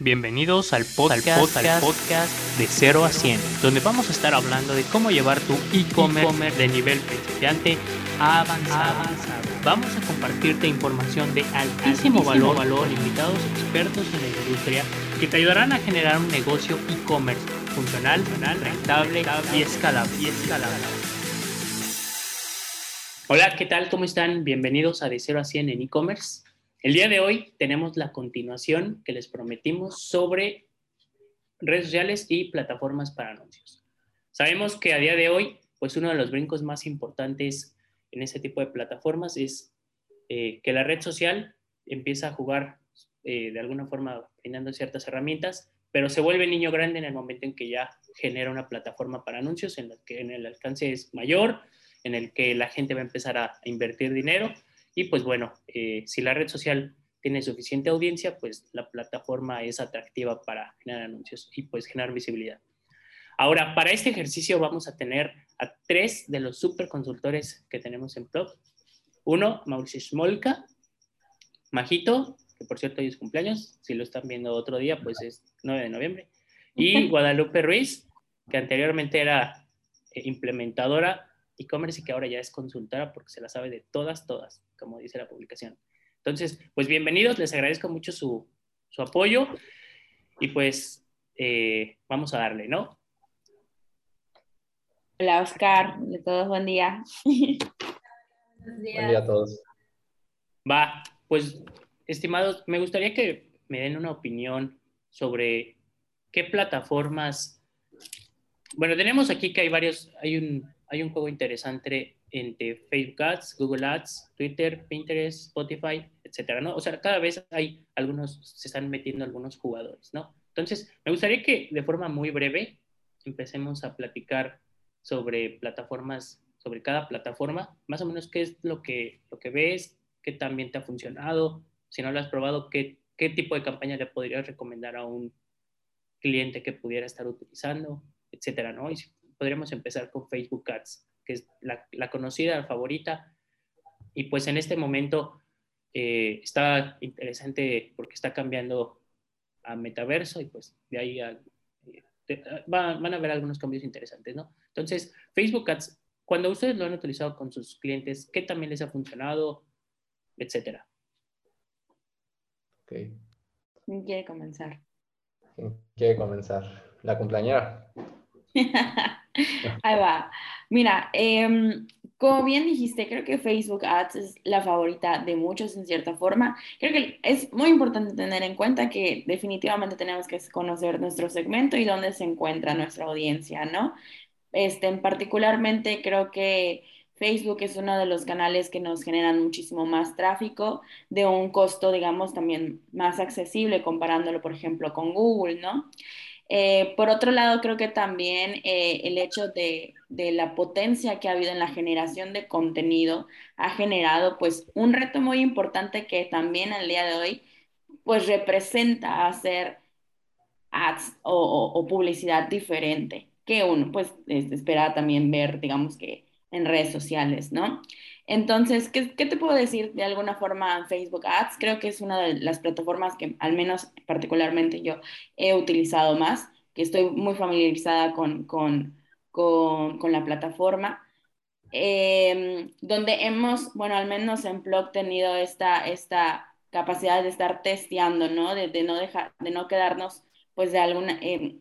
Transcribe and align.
Bienvenidos 0.00 0.72
al 0.72 0.84
podcast, 0.84 1.56
al 1.56 1.80
podcast, 1.80 2.58
de 2.58 2.66
0 2.66 3.04
a 3.04 3.10
100, 3.10 3.38
donde 3.62 3.78
vamos 3.78 4.08
a 4.08 4.12
estar 4.12 4.34
hablando 4.34 4.74
de 4.74 4.82
cómo 4.82 5.12
llevar 5.12 5.38
tu 5.38 5.54
e-commerce 5.72 6.58
de 6.58 6.66
nivel 6.66 6.98
principiante 6.98 7.78
a 8.18 8.40
avanzado. 8.40 9.04
Vamos 9.62 9.94
a 9.94 10.00
compartirte 10.04 10.66
información 10.66 11.32
de 11.32 11.44
altísimo, 11.54 12.24
valor, 12.24 12.56
valor, 12.56 12.88
invitados 12.90 13.38
expertos 13.52 14.04
en 14.14 14.22
la 14.22 14.42
industria 14.42 14.82
que 15.20 15.28
te 15.28 15.36
ayudarán 15.36 15.72
a 15.72 15.78
generar 15.78 16.18
un 16.18 16.26
negocio 16.26 16.76
e-commerce 16.90 17.46
funcional, 17.72 18.24
rentable 18.60 19.24
y 19.54 19.62
escalable. 19.62 20.12
y 20.18 20.26
escalable. 20.26 20.74
Hola, 23.28 23.54
¿qué 23.56 23.66
tal? 23.66 23.88
¿Cómo 23.90 24.04
están? 24.04 24.42
Bienvenidos 24.42 25.04
a 25.04 25.08
De 25.08 25.20
0 25.20 25.38
a 25.38 25.44
100 25.44 25.68
en 25.68 25.82
e-commerce. 25.82 26.42
El 26.84 26.92
día 26.92 27.08
de 27.08 27.18
hoy 27.18 27.54
tenemos 27.58 27.96
la 27.96 28.12
continuación 28.12 29.00
que 29.06 29.14
les 29.14 29.26
prometimos 29.26 30.02
sobre 30.02 30.66
redes 31.58 31.86
sociales 31.86 32.26
y 32.28 32.50
plataformas 32.50 33.10
para 33.10 33.30
anuncios. 33.30 33.82
Sabemos 34.32 34.76
que 34.76 34.92
a 34.92 34.98
día 34.98 35.16
de 35.16 35.30
hoy, 35.30 35.60
pues 35.78 35.96
uno 35.96 36.10
de 36.10 36.14
los 36.14 36.30
brincos 36.30 36.62
más 36.62 36.84
importantes 36.84 37.74
en 38.10 38.20
ese 38.20 38.38
tipo 38.38 38.60
de 38.60 38.66
plataformas 38.66 39.38
es 39.38 39.72
eh, 40.28 40.60
que 40.62 40.74
la 40.74 40.84
red 40.84 41.00
social 41.00 41.54
empieza 41.86 42.28
a 42.28 42.32
jugar 42.32 42.80
eh, 43.22 43.50
de 43.50 43.60
alguna 43.60 43.86
forma 43.86 44.28
brindando 44.42 44.70
ciertas 44.74 45.08
herramientas, 45.08 45.72
pero 45.90 46.10
se 46.10 46.20
vuelve 46.20 46.46
niño 46.46 46.70
grande 46.70 46.98
en 46.98 47.06
el 47.06 47.14
momento 47.14 47.46
en 47.46 47.54
que 47.54 47.70
ya 47.70 47.98
genera 48.14 48.50
una 48.50 48.68
plataforma 48.68 49.24
para 49.24 49.38
anuncios 49.38 49.78
en 49.78 49.88
la 49.88 49.96
que 50.04 50.20
en 50.20 50.30
el 50.30 50.44
alcance 50.44 50.92
es 50.92 51.14
mayor, 51.14 51.60
en 52.02 52.14
el 52.14 52.34
que 52.34 52.54
la 52.54 52.68
gente 52.68 52.92
va 52.92 53.00
a 53.00 53.04
empezar 53.04 53.38
a 53.38 53.58
invertir 53.64 54.12
dinero 54.12 54.52
y 54.94 55.04
pues 55.04 55.22
bueno, 55.24 55.52
eh, 55.66 56.04
si 56.06 56.22
la 56.22 56.34
red 56.34 56.48
social 56.48 56.94
tiene 57.20 57.42
suficiente 57.42 57.90
audiencia, 57.90 58.38
pues 58.38 58.68
la 58.72 58.90
plataforma 58.90 59.62
es 59.64 59.80
atractiva 59.80 60.42
para 60.42 60.74
generar 60.80 61.04
anuncios 61.04 61.50
y 61.56 61.62
pues 61.62 61.86
generar 61.86 62.12
visibilidad. 62.12 62.60
Ahora, 63.38 63.74
para 63.74 63.90
este 63.90 64.10
ejercicio 64.10 64.58
vamos 64.60 64.86
a 64.86 64.96
tener 64.96 65.32
a 65.58 65.74
tres 65.86 66.24
de 66.28 66.40
los 66.40 66.58
super 66.58 66.88
consultores 66.88 67.66
que 67.68 67.80
tenemos 67.80 68.16
en 68.16 68.28
Plug. 68.28 68.48
Uno, 69.24 69.62
Mauricio 69.66 70.00
Smolka, 70.00 70.64
Majito, 71.72 72.36
que 72.58 72.64
por 72.66 72.78
cierto 72.78 73.00
hoy 73.00 73.08
es 73.08 73.16
cumpleaños, 73.16 73.78
si 73.82 73.94
lo 73.94 74.04
están 74.04 74.28
viendo 74.28 74.52
otro 74.52 74.78
día, 74.78 75.00
pues 75.02 75.20
es 75.22 75.42
9 75.62 75.82
de 75.82 75.88
noviembre. 75.88 76.28
Y 76.74 77.08
Guadalupe 77.08 77.62
Ruiz, 77.62 78.06
que 78.48 78.58
anteriormente 78.58 79.20
era 79.20 79.66
eh, 80.12 80.22
implementadora 80.24 81.33
e-commerce 81.58 82.00
y 82.00 82.04
que 82.04 82.12
ahora 82.12 82.26
ya 82.26 82.38
es 82.38 82.50
consultora 82.50 83.12
porque 83.12 83.30
se 83.30 83.40
la 83.40 83.48
sabe 83.48 83.70
de 83.70 83.86
todas, 83.90 84.26
todas, 84.26 84.62
como 84.78 84.98
dice 84.98 85.18
la 85.18 85.28
publicación. 85.28 85.78
Entonces, 86.18 86.58
pues 86.74 86.88
bienvenidos, 86.88 87.38
les 87.38 87.52
agradezco 87.52 87.88
mucho 87.88 88.12
su, 88.12 88.48
su 88.88 89.02
apoyo 89.02 89.46
y 90.40 90.48
pues 90.48 91.06
eh, 91.36 91.98
vamos 92.08 92.34
a 92.34 92.38
darle, 92.38 92.68
¿no? 92.68 92.98
Hola 95.18 95.42
Oscar, 95.42 95.98
de 96.00 96.18
todos 96.18 96.48
buen 96.48 96.66
día. 96.66 97.04
Buen 97.24 98.82
día 98.82 99.18
a 99.18 99.24
todos. 99.24 99.62
Va, 100.68 101.02
pues 101.28 101.62
estimados, 102.06 102.64
me 102.66 102.78
gustaría 102.78 103.14
que 103.14 103.50
me 103.68 103.80
den 103.80 103.96
una 103.96 104.10
opinión 104.10 104.80
sobre 105.10 105.76
qué 106.32 106.44
plataformas. 106.44 107.62
Bueno, 108.76 108.96
tenemos 108.96 109.30
aquí 109.30 109.52
que 109.52 109.60
hay 109.60 109.68
varios, 109.68 110.12
hay 110.20 110.36
un, 110.36 110.73
hay 110.88 111.02
un 111.02 111.10
juego 111.10 111.28
interesante 111.28 112.16
entre 112.30 112.76
Facebook 112.90 113.22
Ads, 113.22 113.56
Google 113.58 113.86
Ads, 113.86 114.32
Twitter, 114.36 114.86
Pinterest, 114.88 115.48
Spotify, 115.48 116.04
etcétera, 116.22 116.60
¿no? 116.60 116.74
O 116.74 116.80
sea, 116.80 117.00
cada 117.00 117.18
vez 117.18 117.46
hay 117.50 117.84
algunos, 117.94 118.40
se 118.42 118.68
están 118.68 118.90
metiendo 118.90 119.24
algunos 119.24 119.56
jugadores, 119.56 120.10
¿no? 120.12 120.34
Entonces, 120.48 120.92
me 121.04 121.12
gustaría 121.12 121.42
que 121.42 121.68
de 121.70 121.82
forma 121.82 122.08
muy 122.08 122.30
breve 122.30 122.78
empecemos 123.24 123.84
a 123.84 123.96
platicar 123.96 124.60
sobre 125.02 125.50
plataformas, 125.60 126.42
sobre 126.58 126.82
cada 126.82 127.08
plataforma, 127.08 127.76
más 127.86 128.00
o 128.00 128.06
menos 128.06 128.28
qué 128.28 128.42
es 128.42 128.56
lo 128.62 128.82
que, 128.82 129.20
lo 129.30 129.38
que 129.38 129.50
ves, 129.50 129.98
qué 130.22 130.32
también 130.32 130.70
te 130.70 130.78
ha 130.78 130.82
funcionado, 130.82 131.64
si 131.88 132.02
no 132.02 132.10
lo 132.10 132.20
has 132.20 132.28
probado, 132.28 132.70
qué, 132.70 132.98
qué 133.16 133.30
tipo 133.30 133.54
de 133.54 133.62
campaña 133.62 133.96
le 133.96 134.06
podrías 134.06 134.46
recomendar 134.46 134.96
a 134.96 135.04
un 135.04 135.32
cliente 136.20 136.62
que 136.62 136.72
pudiera 136.72 137.06
estar 137.06 137.26
utilizando, 137.26 138.02
etcétera, 138.32 138.72
¿no? 138.72 138.88
Podríamos 139.44 139.72
empezar 139.72 140.10
con 140.10 140.26
Facebook 140.26 140.64
Ads, 140.70 141.06
que 141.22 141.34
es 141.34 141.46
la, 141.60 141.86
la 141.92 142.08
conocida, 142.10 142.56
la 142.56 142.66
favorita. 142.66 143.30
Y 144.14 144.24
pues 144.24 144.46
en 144.46 144.56
este 144.56 144.74
momento 144.74 145.38
eh, 145.92 146.40
está 146.42 146.96
interesante 147.02 147.92
porque 147.94 148.14
está 148.14 148.32
cambiando 148.32 149.02
a 149.64 149.76
metaverso 149.76 150.40
y 150.40 150.46
pues 150.46 150.74
de 150.88 150.98
ahí 150.98 151.20
a, 151.20 151.38
eh, 151.92 152.64
van 152.66 153.12
a 153.12 153.16
haber 153.18 153.32
algunos 153.32 153.58
cambios 153.58 153.84
interesantes, 153.84 154.34
¿no? 154.34 154.54
Entonces, 154.68 155.14
Facebook 155.34 155.70
Ads, 155.70 156.00
cuando 156.24 156.48
ustedes 156.48 156.78
lo 156.78 156.86
han 156.86 156.94
utilizado 156.94 157.36
con 157.36 157.52
sus 157.52 157.78
clientes, 157.78 158.30
¿qué 158.32 158.40
también 158.40 158.70
les 158.70 158.80
ha 158.80 158.88
funcionado, 158.88 159.66
etcétera? 160.38 160.88
Ok. 162.84 162.92
¿Quién 163.84 164.04
quiere 164.04 164.24
comenzar? 164.24 164.80
¿Quién 165.54 165.76
quiere 165.94 166.16
comenzar? 166.16 166.82
La 167.02 167.18
cumpleañera. 167.18 167.92
Ahí 169.82 169.98
va. 169.98 170.30
Mira, 170.70 171.10
em, 171.12 171.86
como 172.18 172.44
bien 172.44 172.64
dijiste, 172.64 173.08
creo 173.08 173.24
que 173.24 173.38
Facebook 173.38 173.84
Ads 173.84 174.16
es 174.16 174.34
la 174.44 174.62
favorita 174.62 175.18
de 175.18 175.36
muchos 175.36 175.76
en 175.76 175.86
cierta 175.86 176.16
forma. 176.16 176.56
Creo 176.78 176.92
que 176.92 177.20
es 177.22 177.52
muy 177.52 177.68
importante 177.70 178.14
tener 178.14 178.42
en 178.42 178.54
cuenta 178.56 178.88
que 178.90 179.24
definitivamente 179.26 179.96
tenemos 179.96 180.26
que 180.26 180.38
conocer 180.52 181.00
nuestro 181.00 181.28
segmento 181.28 181.76
y 181.76 181.84
dónde 181.84 182.12
se 182.12 182.24
encuentra 182.24 182.74
nuestra 182.74 183.06
audiencia, 183.06 183.64
¿no? 183.64 183.94
Este, 184.52 184.92
particularmente 184.98 186.02
creo 186.02 186.30
que 186.30 186.84
Facebook 187.16 187.58
es 187.62 187.76
uno 187.76 187.98
de 187.98 188.06
los 188.06 188.24
canales 188.24 188.70
que 188.70 188.80
nos 188.80 189.02
generan 189.04 189.42
muchísimo 189.42 189.86
más 189.86 190.16
tráfico 190.16 190.82
de 191.10 191.26
un 191.26 191.50
costo, 191.50 191.92
digamos, 191.92 192.34
también 192.34 192.82
más 192.92 193.20
accesible 193.20 193.82
comparándolo, 193.82 194.40
por 194.42 194.52
ejemplo, 194.52 194.92
con 194.92 195.14
Google, 195.14 195.60
¿no? 195.60 195.90
Eh, 196.48 196.94
por 196.96 197.08
otro 197.08 197.30
lado, 197.32 197.60
creo 197.60 197.76
que 197.76 197.88
también 197.88 198.60
eh, 198.64 199.00
el 199.04 199.18
hecho 199.18 199.48
de, 199.48 199.94
la 200.08 200.54
potencia 200.54 201.18
que 201.18 201.28
ha 201.28 201.32
habido 201.32 201.50
en 201.50 201.58
la 201.58 201.68
generación 201.68 202.32
de 202.32 202.46
contenido 202.46 203.26
ha 203.56 203.70
generado 203.70 204.38
pues 204.38 204.66
un 204.74 204.92
reto 204.92 205.20
muy 205.20 205.40
importante 205.40 206.06
que 206.06 206.24
también 206.26 206.72
al 206.72 206.88
día 206.88 207.04
de 207.04 207.14
hoy 207.14 207.42
pues 208.04 208.26
representa 208.26 209.26
hacer 209.26 209.78
ads 210.70 211.16
o, 211.22 211.86
publicidad 211.88 212.48
diferente 212.48 213.28
que 213.44 213.64
uno 213.64 213.90
pues 213.92 214.12
espera 214.28 214.94
también 214.94 215.30
ver 215.30 215.60
digamos 215.60 215.96
que 215.96 216.24
en 216.50 216.64
redes 216.66 216.92
sociales, 216.92 217.52
¿no? 217.52 217.82
Entonces, 218.26 218.88
¿qué, 218.88 219.02
te 219.02 219.36
puedo 219.36 219.54
decir 219.54 219.92
de 219.94 220.04
alguna 220.04 220.34
forma 220.36 220.86
Facebook 220.86 221.26
Ads? 221.26 221.56
Creo 221.58 221.78
que 221.78 221.88
es 221.88 222.00
una 222.00 222.18
de 222.20 222.34
las 222.40 222.58
plataformas 222.58 223.16
que 223.16 223.36
al 223.38 223.52
menos 223.54 223.92
particularmente 224.06 224.82
yo 224.82 225.00
he 225.36 225.54
utilizado 225.54 226.16
más, 226.18 226.48
que 226.72 226.82
estoy 226.82 227.10
muy 227.10 227.34
familiarizada 227.34 228.12
con, 228.12 228.44
con, 228.44 228.98
con, 229.30 230.12
la 230.12 230.24
plataforma. 230.24 231.00
Em, 231.72 232.70
donde 232.80 233.26
hemos, 233.26 233.74
bueno, 233.74 233.96
al 233.96 234.06
menos 234.06 234.44
en 234.44 234.62
Blog 234.62 234.92
tenido 234.92 235.36
esta, 235.36 235.86
esta 235.88 236.54
capacidad 236.70 237.22
de 237.22 237.28
estar 237.30 237.62
testeando, 237.62 238.28
¿no? 238.30 238.54
De, 238.54 238.68
no 238.84 238.96
dejar, 238.96 239.34
de 239.40 239.50
no 239.50 239.68
quedarnos, 239.68 240.24
pues, 240.54 240.72
de 240.72 240.78
alguna, 240.78 241.18
em, 241.20 241.60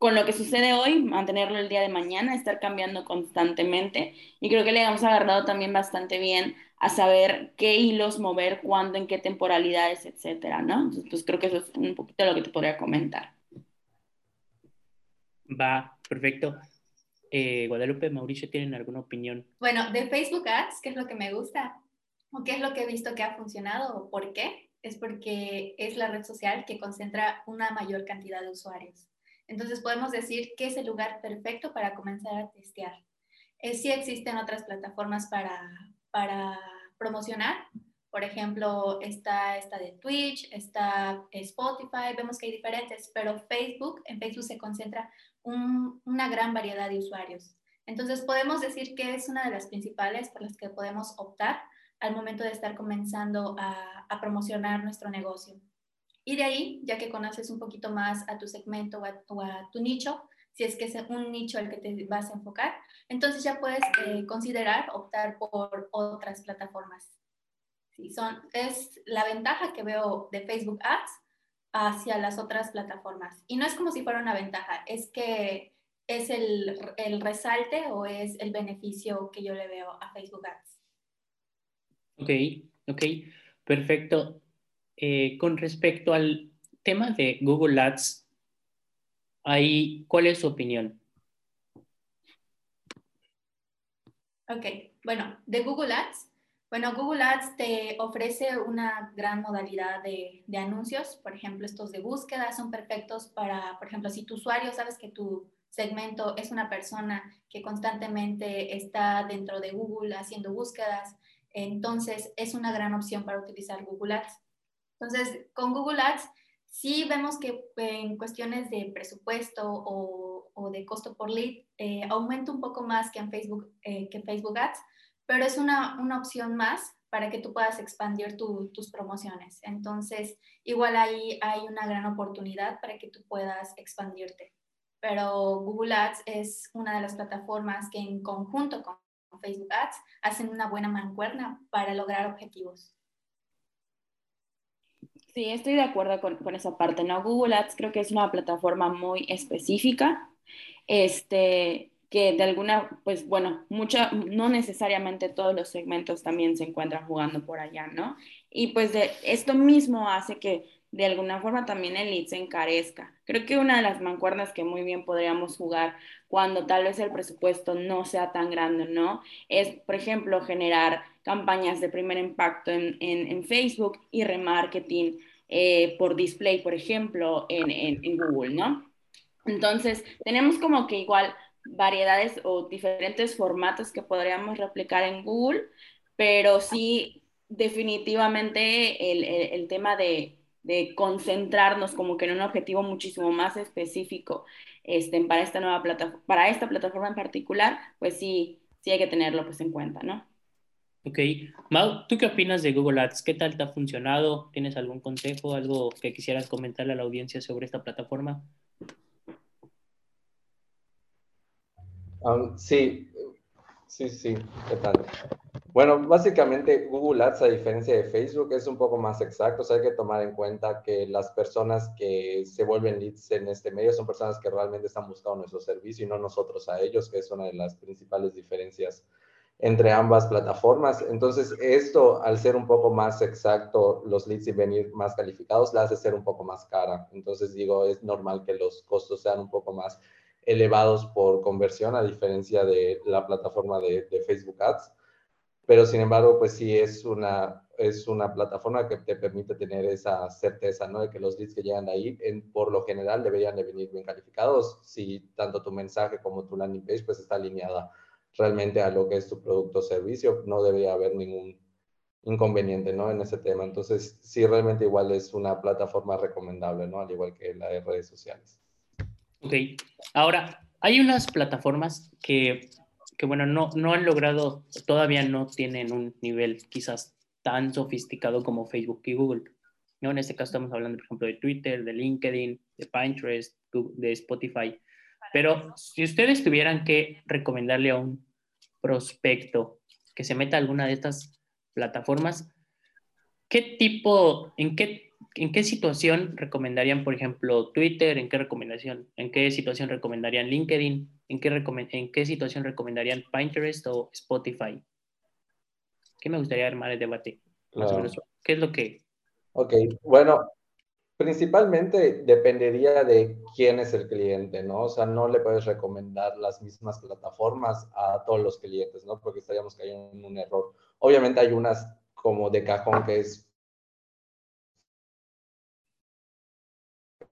con 0.00 0.14
lo 0.14 0.24
que 0.24 0.32
sucede 0.32 0.72
hoy, 0.72 1.02
mantenerlo 1.02 1.58
el 1.58 1.68
día 1.68 1.82
de 1.82 1.90
mañana, 1.90 2.34
estar 2.34 2.58
cambiando 2.58 3.04
constantemente. 3.04 4.14
Y 4.40 4.48
creo 4.48 4.64
que 4.64 4.72
le 4.72 4.82
hemos 4.82 5.04
agarrado 5.04 5.44
también 5.44 5.74
bastante 5.74 6.18
bien 6.18 6.56
a 6.78 6.88
saber 6.88 7.52
qué 7.58 7.76
hilos 7.76 8.18
mover, 8.18 8.62
cuándo, 8.62 8.96
en 8.96 9.06
qué 9.06 9.18
temporalidades, 9.18 10.06
etcétera, 10.06 10.62
¿no? 10.62 10.84
Entonces, 10.84 11.04
pues 11.10 11.22
creo 11.22 11.38
que 11.38 11.48
eso 11.48 11.58
es 11.58 11.70
un 11.76 11.94
poquito 11.94 12.24
lo 12.24 12.34
que 12.34 12.40
te 12.40 12.48
podría 12.48 12.78
comentar. 12.78 13.34
Va, 15.48 15.98
perfecto. 16.08 16.56
Eh, 17.30 17.68
Guadalupe, 17.68 18.08
Mauricio, 18.08 18.48
¿tienen 18.48 18.72
alguna 18.72 19.00
opinión? 19.00 19.46
Bueno, 19.58 19.92
de 19.92 20.06
Facebook 20.06 20.48
Ads, 20.48 20.80
¿qué 20.82 20.88
es 20.88 20.96
lo 20.96 21.06
que 21.06 21.14
me 21.14 21.34
gusta? 21.34 21.78
¿O 22.32 22.42
qué 22.42 22.52
es 22.52 22.60
lo 22.60 22.72
que 22.72 22.84
he 22.84 22.86
visto 22.86 23.14
que 23.14 23.22
ha 23.22 23.36
funcionado? 23.36 23.94
¿O 23.98 24.08
por 24.08 24.32
qué? 24.32 24.70
Es 24.80 24.96
porque 24.96 25.74
es 25.76 25.98
la 25.98 26.08
red 26.08 26.24
social 26.24 26.64
que 26.66 26.80
concentra 26.80 27.42
una 27.46 27.70
mayor 27.72 28.06
cantidad 28.06 28.40
de 28.40 28.48
usuarios. 28.48 29.09
Entonces 29.50 29.80
podemos 29.80 30.12
decir 30.12 30.52
que 30.56 30.68
es 30.68 30.76
el 30.76 30.86
lugar 30.86 31.20
perfecto 31.20 31.72
para 31.72 31.96
comenzar 31.96 32.38
a 32.38 32.50
testear. 32.52 32.94
Eh, 33.58 33.74
sí 33.74 33.90
existen 33.90 34.36
otras 34.36 34.62
plataformas 34.62 35.26
para, 35.28 35.60
para 36.12 36.56
promocionar. 36.98 37.56
Por 38.12 38.22
ejemplo, 38.22 39.00
está 39.00 39.56
esta 39.58 39.76
de 39.78 39.98
Twitch, 40.00 40.48
está 40.52 41.24
Spotify, 41.32 42.14
vemos 42.16 42.38
que 42.38 42.46
hay 42.46 42.52
diferentes, 42.52 43.10
pero 43.12 43.40
Facebook, 43.48 44.00
en 44.04 44.20
Facebook 44.20 44.44
se 44.44 44.56
concentra 44.56 45.10
una 45.42 46.28
gran 46.28 46.54
variedad 46.54 46.88
de 46.88 46.98
usuarios. 46.98 47.56
Entonces 47.86 48.20
podemos 48.20 48.60
decir 48.60 48.94
que 48.94 49.16
es 49.16 49.28
una 49.28 49.42
de 49.42 49.50
las 49.50 49.66
principales 49.66 50.30
por 50.30 50.42
las 50.42 50.56
que 50.56 50.70
podemos 50.70 51.14
optar 51.18 51.60
al 51.98 52.14
momento 52.14 52.44
de 52.44 52.52
estar 52.52 52.76
comenzando 52.76 53.56
a, 53.58 54.06
a 54.08 54.20
promocionar 54.20 54.84
nuestro 54.84 55.10
negocio. 55.10 55.60
Y 56.30 56.36
de 56.36 56.44
ahí, 56.44 56.80
ya 56.84 56.96
que 56.96 57.10
conoces 57.10 57.50
un 57.50 57.58
poquito 57.58 57.90
más 57.90 58.24
a 58.28 58.38
tu 58.38 58.46
segmento 58.46 59.00
o 59.00 59.40
a, 59.42 59.68
tu 59.72 59.82
nicho, 59.82 60.22
si 60.52 60.62
es 60.62 60.76
que 60.76 60.84
es 60.84 60.94
un 61.08 61.32
nicho 61.32 61.58
al 61.58 61.68
que 61.68 61.78
te 61.78 62.06
vas 62.08 62.30
a 62.30 62.34
enfocar, 62.34 62.72
entonces 63.08 63.42
ya 63.42 63.58
puedes 63.58 63.80
eh, 64.06 64.24
considerar 64.26 64.90
optar 64.92 65.38
por 65.38 65.88
otras 65.90 66.42
plataformas. 66.42 67.18
Sí, 67.96 68.10
son, 68.10 68.40
es 68.52 69.02
la 69.06 69.24
ventaja 69.24 69.72
que 69.72 69.82
veo 69.82 70.28
de 70.30 70.42
Facebook 70.42 70.78
Ads 70.84 71.10
hacia 71.72 72.16
las 72.16 72.38
otras 72.38 72.70
plataformas. 72.70 73.42
Y 73.48 73.56
no 73.56 73.66
es 73.66 73.74
como 73.74 73.90
si 73.90 74.04
fuera 74.04 74.20
una 74.20 74.34
ventaja, 74.34 74.84
es 74.86 75.10
que 75.10 75.74
es 76.06 76.30
el, 76.30 76.78
el 76.96 77.20
resalte 77.20 77.90
o 77.90 78.06
es 78.06 78.38
el 78.38 78.52
beneficio 78.52 79.32
que 79.32 79.42
yo 79.42 79.52
le 79.52 79.66
veo 79.66 79.90
a 80.00 80.12
Facebook 80.12 80.46
Ads. 80.46 80.80
Ok, 82.18 82.30
ok, 82.86 83.02
perfecto. 83.64 84.40
Eh, 85.02 85.38
con 85.38 85.56
respecto 85.56 86.12
al 86.12 86.50
tema 86.82 87.12
de 87.12 87.38
Google 87.40 87.80
Ads, 87.80 88.28
ahí, 89.44 90.04
¿cuál 90.06 90.26
es 90.26 90.40
su 90.40 90.48
opinión? 90.48 91.00
Ok, 94.46 94.66
bueno, 95.02 95.38
de 95.46 95.62
Google 95.62 95.94
Ads, 95.94 96.28
bueno, 96.68 96.94
Google 96.94 97.22
Ads 97.22 97.56
te 97.56 97.96
ofrece 97.98 98.58
una 98.58 99.10
gran 99.16 99.40
modalidad 99.40 100.02
de, 100.02 100.44
de, 100.46 100.58
anuncios. 100.58 101.16
Por 101.22 101.34
ejemplo, 101.34 101.64
estos 101.64 101.92
de 101.92 102.00
búsqueda 102.00 102.52
son 102.52 102.70
perfectos 102.70 103.28
para, 103.28 103.78
por 103.78 103.88
ejemplo, 103.88 104.10
si 104.10 104.26
tu 104.26 104.34
usuario 104.34 104.70
sabes 104.74 104.98
que 104.98 105.08
tu 105.08 105.50
segmento 105.70 106.36
es 106.36 106.50
una 106.50 106.68
persona 106.68 107.24
que 107.48 107.62
constantemente 107.62 108.76
está 108.76 109.24
dentro 109.24 109.60
de 109.60 109.70
Google 109.70 110.14
haciendo 110.14 110.52
búsquedas, 110.52 111.16
entonces 111.54 112.34
es 112.36 112.54
una 112.54 112.70
gran 112.70 112.92
opción 112.92 113.24
para 113.24 113.40
utilizar 113.40 113.82
Google 113.82 114.14
Ads. 114.16 114.49
Entonces, 115.00 115.46
con 115.54 115.72
Google 115.72 116.02
Ads 116.02 116.28
sí 116.66 117.04
vemos 117.08 117.38
que 117.38 117.64
en 117.76 118.18
cuestiones 118.18 118.70
de 118.70 118.90
presupuesto 118.94 119.62
o, 119.64 120.50
o 120.54 120.70
de 120.70 120.84
costo 120.84 121.16
por 121.16 121.30
lead 121.30 121.64
eh, 121.78 122.02
aumenta 122.10 122.52
un 122.52 122.60
poco 122.60 122.82
más 122.82 123.10
que 123.10 123.18
en 123.18 123.30
Facebook, 123.30 123.72
eh, 123.82 124.08
que 124.10 124.22
Facebook 124.22 124.58
Ads, 124.58 124.78
pero 125.26 125.44
es 125.44 125.58
una, 125.58 125.98
una, 126.00 126.18
opción 126.18 126.56
más 126.56 126.96
para 127.08 127.30
que 127.30 127.38
tú 127.38 127.52
puedas 127.52 127.78
expandir 127.78 128.36
tus 128.36 128.90
promociones. 128.92 129.58
Entonces, 129.62 130.38
igual 130.64 130.96
ahí 130.96 131.38
hay 131.42 131.60
una 131.62 131.86
gran 131.86 132.06
oportunidad 132.06 132.80
para 132.80 132.98
que 132.98 133.10
tú 133.10 133.20
puedas 133.28 133.72
expandirte. 133.76 134.52
Pero 135.00 135.60
Google 135.60 135.94
Ads 135.94 136.22
es 136.26 136.70
una 136.72 136.94
de 136.94 137.00
las 137.00 137.14
plataformas 137.14 137.88
que 137.90 137.98
en 137.98 138.22
conjunto 138.22 138.82
con 138.82 138.96
Facebook 139.40 139.72
Ads 139.72 139.96
hacen 140.22 140.50
una 140.50 140.68
buena 140.68 140.88
mancuerna 140.88 141.60
para 141.70 141.94
lograr 141.94 142.30
objetivos. 142.30 142.94
Sí, 145.34 145.44
estoy 145.50 145.74
de 145.74 145.82
acuerdo 145.82 146.20
con, 146.20 146.36
con, 146.36 146.54
esa 146.54 146.76
parte, 146.76 147.04
¿no? 147.04 147.22
Google 147.22 147.54
Ads 147.54 147.76
creo 147.76 147.92
que 147.92 148.00
es 148.00 148.10
una 148.10 148.30
plataforma 148.32 148.88
muy 148.92 149.26
específica, 149.28 150.28
este, 150.88 151.90
que 152.10 152.32
de 152.32 152.42
alguna, 152.42 153.00
pues 153.04 153.28
bueno, 153.28 153.64
mucha, 153.68 154.10
no 154.10 154.48
necesariamente 154.48 155.28
todos 155.28 155.54
los 155.54 155.68
segmentos 155.68 156.24
también 156.24 156.56
se 156.56 156.64
encuentran 156.64 157.06
jugando 157.06 157.46
por 157.46 157.60
allá, 157.60 157.86
¿no? 157.86 158.16
Y 158.50 158.68
pues 158.68 158.92
de, 158.92 159.10
esto 159.24 159.54
mismo 159.54 160.08
hace 160.08 160.38
que 160.40 160.64
de 160.92 161.06
alguna 161.06 161.40
forma 161.40 161.66
también 161.66 161.96
el 161.96 162.10
lead 162.10 162.26
se 162.26 162.36
encarezca. 162.36 163.14
Creo 163.24 163.46
que 163.46 163.58
una 163.58 163.76
de 163.76 163.82
las 163.82 164.00
mancuernas 164.00 164.52
que 164.52 164.64
muy 164.64 164.82
bien 164.82 165.04
podríamos 165.04 165.56
jugar 165.56 165.96
cuando 166.28 166.66
tal 166.66 166.84
vez 166.84 166.98
el 166.98 167.12
presupuesto 167.12 167.74
no 167.74 168.04
sea 168.04 168.32
tan 168.32 168.50
grande, 168.50 168.86
¿no? 168.86 169.22
Es, 169.48 169.68
por 169.86 169.94
ejemplo, 169.94 170.40
generar 170.42 171.02
campañas 171.22 171.80
de 171.80 171.88
primer 171.88 172.18
impacto 172.18 172.70
en, 172.70 172.96
en, 173.00 173.44
Facebook 173.44 174.00
y 174.10 174.24
remarketing 174.24 175.18
eh, 175.48 175.96
por 175.98 176.16
display, 176.16 176.62
por 176.62 176.74
ejemplo, 176.74 177.46
en, 177.48 177.70
en 177.70 178.16
Google, 178.16 178.54
¿no? 178.54 178.90
Entonces, 179.44 180.04
tenemos 180.24 180.58
como 180.58 180.86
que 180.86 180.98
igual 180.98 181.34
variedades 181.64 182.40
o 182.44 182.68
diferentes 182.68 183.36
formatos 183.36 183.92
que 183.92 184.02
podríamos 184.02 184.58
replicar 184.58 185.04
en 185.04 185.24
Google, 185.24 185.62
pero 186.16 186.60
sí 186.60 187.22
definitivamente 187.48 189.12
el, 189.12 189.24
el 189.24 189.68
tema 189.68 189.96
de 189.96 190.39
de 190.62 190.94
concentrarnos 190.94 191.92
como 191.92 192.16
que 192.16 192.26
en 192.26 192.32
un 192.32 192.42
objetivo 192.42 192.82
muchísimo 192.82 193.32
más 193.32 193.56
específico 193.56 194.44
este, 194.84 195.20
para, 195.24 195.42
esta 195.42 195.60
nueva 195.60 195.82
plataforma, 195.82 196.22
para 196.26 196.48
esta 196.48 196.68
plataforma 196.68 197.08
en 197.08 197.14
particular, 197.14 197.78
pues 197.98 198.18
sí, 198.18 198.60
sí 198.80 198.90
hay 198.90 198.98
que 198.98 199.06
tenerlo 199.06 199.44
pues 199.44 199.60
en 199.60 199.72
cuenta, 199.72 200.02
¿no? 200.02 200.24
Ok. 201.04 201.18
Mau, 201.70 202.06
¿tú 202.08 202.18
qué 202.18 202.26
opinas 202.26 202.62
de 202.62 202.72
Google 202.74 203.00
Ads? 203.00 203.22
¿Qué 203.22 203.32
tal 203.32 203.56
te 203.56 203.62
ha 203.62 203.68
funcionado? 203.68 204.50
¿Tienes 204.52 204.76
algún 204.76 205.00
consejo, 205.00 205.54
algo 205.54 205.88
que 205.90 206.12
quisieras 206.12 206.46
comentarle 206.46 206.92
a 206.92 206.96
la 206.96 207.04
audiencia 207.04 207.40
sobre 207.40 207.64
esta 207.64 207.82
plataforma? 207.82 208.42
Um, 212.20 212.58
sí, 212.58 213.08
sí, 213.86 214.10
sí, 214.10 214.34
¿qué 214.68 214.76
tal? 214.76 215.06
Bueno, 215.72 216.00
básicamente 216.00 216.88
Google 216.88 217.22
Ads, 217.22 217.42
a 217.42 217.46
diferencia 217.46 217.94
de 217.94 218.04
Facebook, 218.04 218.52
es 218.52 218.66
un 218.66 218.76
poco 218.76 218.96
más 218.96 219.20
exacto. 219.20 219.62
O 219.62 219.64
sea, 219.64 219.76
hay 219.76 219.82
que 219.82 219.92
tomar 219.92 220.20
en 220.22 220.32
cuenta 220.32 220.82
que 220.82 221.06
las 221.06 221.30
personas 221.30 221.90
que 221.96 222.44
se 222.44 222.64
vuelven 222.64 222.98
leads 222.98 223.30
en 223.30 223.46
este 223.46 223.70
medio 223.70 223.92
son 223.92 224.06
personas 224.06 224.40
que 224.40 224.50
realmente 224.50 224.88
están 224.88 225.06
buscando 225.06 225.36
nuestro 225.36 225.60
servicio 225.60 226.04
y 226.04 226.08
no 226.08 226.18
nosotros 226.18 226.68
a 226.68 226.80
ellos, 226.80 227.08
que 227.08 227.18
es 227.18 227.30
una 227.30 227.44
de 227.44 227.52
las 227.52 227.76
principales 227.76 228.34
diferencias 228.34 229.04
entre 229.60 229.92
ambas 229.92 230.26
plataformas. 230.26 231.02
Entonces, 231.02 231.52
esto, 231.60 232.20
al 232.22 232.38
ser 232.38 232.56
un 232.56 232.66
poco 232.66 232.90
más 232.90 233.22
exacto, 233.22 234.02
los 234.06 234.26
leads 234.26 234.48
y 234.48 234.52
venir 234.52 234.90
más 234.92 235.14
calificados, 235.14 235.72
la 235.72 235.82
hace 235.82 235.96
ser 235.96 236.14
un 236.14 236.24
poco 236.24 236.42
más 236.42 236.66
cara. 236.66 237.08
Entonces, 237.12 237.54
digo, 237.54 237.84
es 237.84 238.02
normal 238.02 238.42
que 238.44 238.54
los 238.54 238.82
costos 238.82 239.22
sean 239.22 239.38
un 239.38 239.50
poco 239.50 239.72
más 239.72 240.00
elevados 240.42 241.06
por 241.14 241.42
conversión, 241.42 241.94
a 241.94 242.02
diferencia 242.02 242.64
de 242.64 243.00
la 243.04 243.24
plataforma 243.24 243.78
de, 243.78 244.08
de 244.10 244.20
Facebook 244.22 244.60
Ads 244.60 244.90
pero 245.70 245.86
sin 245.86 246.00
embargo, 246.00 246.36
pues 246.36 246.54
sí 246.54 246.76
es 246.76 247.04
una, 247.04 247.62
es 247.78 248.08
una 248.08 248.34
plataforma 248.34 248.88
que 248.88 248.96
te 248.96 249.14
permite 249.14 249.54
tener 249.54 249.84
esa 249.84 250.28
certeza, 250.28 250.88
¿no? 250.88 251.02
De 251.02 251.10
que 251.10 251.20
los 251.20 251.38
leads 251.38 251.54
que 251.54 251.62
llegan 251.62 251.88
ahí, 251.88 252.18
en, 252.22 252.50
por 252.50 252.72
lo 252.72 252.82
general, 252.82 253.22
deberían 253.22 253.54
de 253.54 253.62
venir 253.62 253.88
bien 253.92 254.04
calificados, 254.04 254.80
si 254.84 255.30
tanto 255.36 255.62
tu 255.62 255.70
mensaje 255.70 256.18
como 256.20 256.44
tu 256.44 256.56
landing 256.56 256.84
page, 256.84 257.04
pues 257.04 257.20
está 257.20 257.36
alineada 257.36 257.88
realmente 258.36 258.82
a 258.82 258.90
lo 258.90 259.08
que 259.08 259.14
es 259.14 259.28
tu 259.28 259.40
producto 259.40 259.78
o 259.78 259.82
servicio, 259.82 260.42
no 260.44 260.60
debería 260.60 260.92
haber 260.92 261.14
ningún 261.14 261.56
inconveniente, 262.24 262.92
¿no? 262.92 263.08
En 263.08 263.20
ese 263.20 263.38
tema. 263.38 263.62
Entonces, 263.62 264.18
sí, 264.22 264.44
realmente 264.44 264.86
igual 264.86 265.12
es 265.12 265.32
una 265.34 265.60
plataforma 265.60 266.16
recomendable, 266.16 266.88
¿no? 266.88 266.98
Al 266.98 267.12
igual 267.12 267.32
que 267.32 267.54
la 267.54 267.68
de 267.68 267.80
redes 267.80 268.08
sociales. 268.08 268.58
Ok. 269.40 269.54
Ahora, 270.14 270.66
hay 270.80 270.98
unas 270.98 271.30
plataformas 271.30 272.10
que 272.20 272.70
que 273.20 273.26
bueno, 273.26 273.44
no, 273.44 273.68
no 273.76 273.92
han 273.92 274.06
logrado, 274.06 274.64
todavía 274.86 275.22
no 275.22 275.46
tienen 275.46 275.92
un 275.92 276.14
nivel 276.22 276.56
quizás 276.70 277.18
tan 277.42 277.74
sofisticado 277.74 278.42
como 278.42 278.64
Facebook 278.64 279.02
y 279.04 279.12
Google. 279.12 279.42
¿no? 280.00 280.10
En 280.10 280.16
este 280.16 280.34
caso 280.34 280.48
estamos 280.48 280.72
hablando, 280.72 280.96
por 280.96 281.04
ejemplo, 281.04 281.26
de 281.26 281.34
Twitter, 281.34 281.84
de 281.84 281.92
LinkedIn, 281.92 282.58
de 282.78 282.86
Pinterest, 282.86 283.58
de 283.74 284.12
Spotify. 284.12 284.80
Pero 285.34 285.74
si 285.76 286.02
ustedes 286.02 286.42
tuvieran 286.42 286.82
que 286.82 287.20
recomendarle 287.26 287.90
a 287.90 287.98
un 287.98 288.24
prospecto 288.80 289.82
que 290.14 290.24
se 290.24 290.34
meta 290.34 290.56
a 290.56 290.60
alguna 290.60 290.86
de 290.86 290.94
estas 290.94 291.38
plataformas, 291.74 292.50
¿qué 293.50 293.76
tipo, 293.78 294.54
en 294.56 294.76
qué 294.76 295.12
¿en 295.34 295.52
qué 295.52 295.62
situación 295.62 296.38
recomendarían, 296.38 297.04
por 297.04 297.12
ejemplo, 297.12 297.70
Twitter? 297.72 298.16
¿En 298.16 298.30
qué 298.30 298.38
recomendación? 298.38 299.10
¿En 299.16 299.30
qué 299.30 299.50
situación 299.50 299.90
recomendarían 299.90 300.48
LinkedIn? 300.48 301.19
¿En 301.30 301.38
qué, 301.38 301.48
en 301.92 302.10
qué 302.10 302.26
situación 302.26 302.64
recomendarían 302.64 303.22
Pinterest 303.32 303.86
o 303.86 304.10
Spotify? 304.12 304.82
¿Qué 306.20 306.28
me 306.28 306.38
gustaría 306.38 306.66
armar 306.66 306.90
el 306.90 306.98
debate? 306.98 307.40
¿Qué 308.42 308.52
es 308.52 308.58
lo 308.58 308.72
que... 308.72 309.00
Ok, 309.52 309.74
bueno, 310.02 310.50
principalmente 311.16 312.24
dependería 312.24 313.04
de 313.04 313.38
quién 313.54 313.78
es 313.78 313.94
el 313.94 314.08
cliente, 314.08 314.64
¿no? 314.64 314.82
O 314.82 314.88
sea, 314.88 315.06
no 315.06 315.28
le 315.28 315.38
puedes 315.38 315.66
recomendar 315.66 316.36
las 316.36 316.60
mismas 316.62 316.98
plataformas 316.98 317.88
a 317.94 318.24
todos 318.26 318.40
los 318.40 318.58
clientes, 318.58 319.04
¿no? 319.06 319.20
Porque 319.20 319.38
estaríamos 319.38 319.76
cayendo 319.76 320.10
en 320.10 320.24
un 320.24 320.36
error. 320.36 320.74
Obviamente 320.98 321.38
hay 321.38 321.52
unas 321.52 321.88
como 322.12 322.50
de 322.50 322.64
cajón 322.64 323.04
que 323.06 323.20
es 323.20 323.48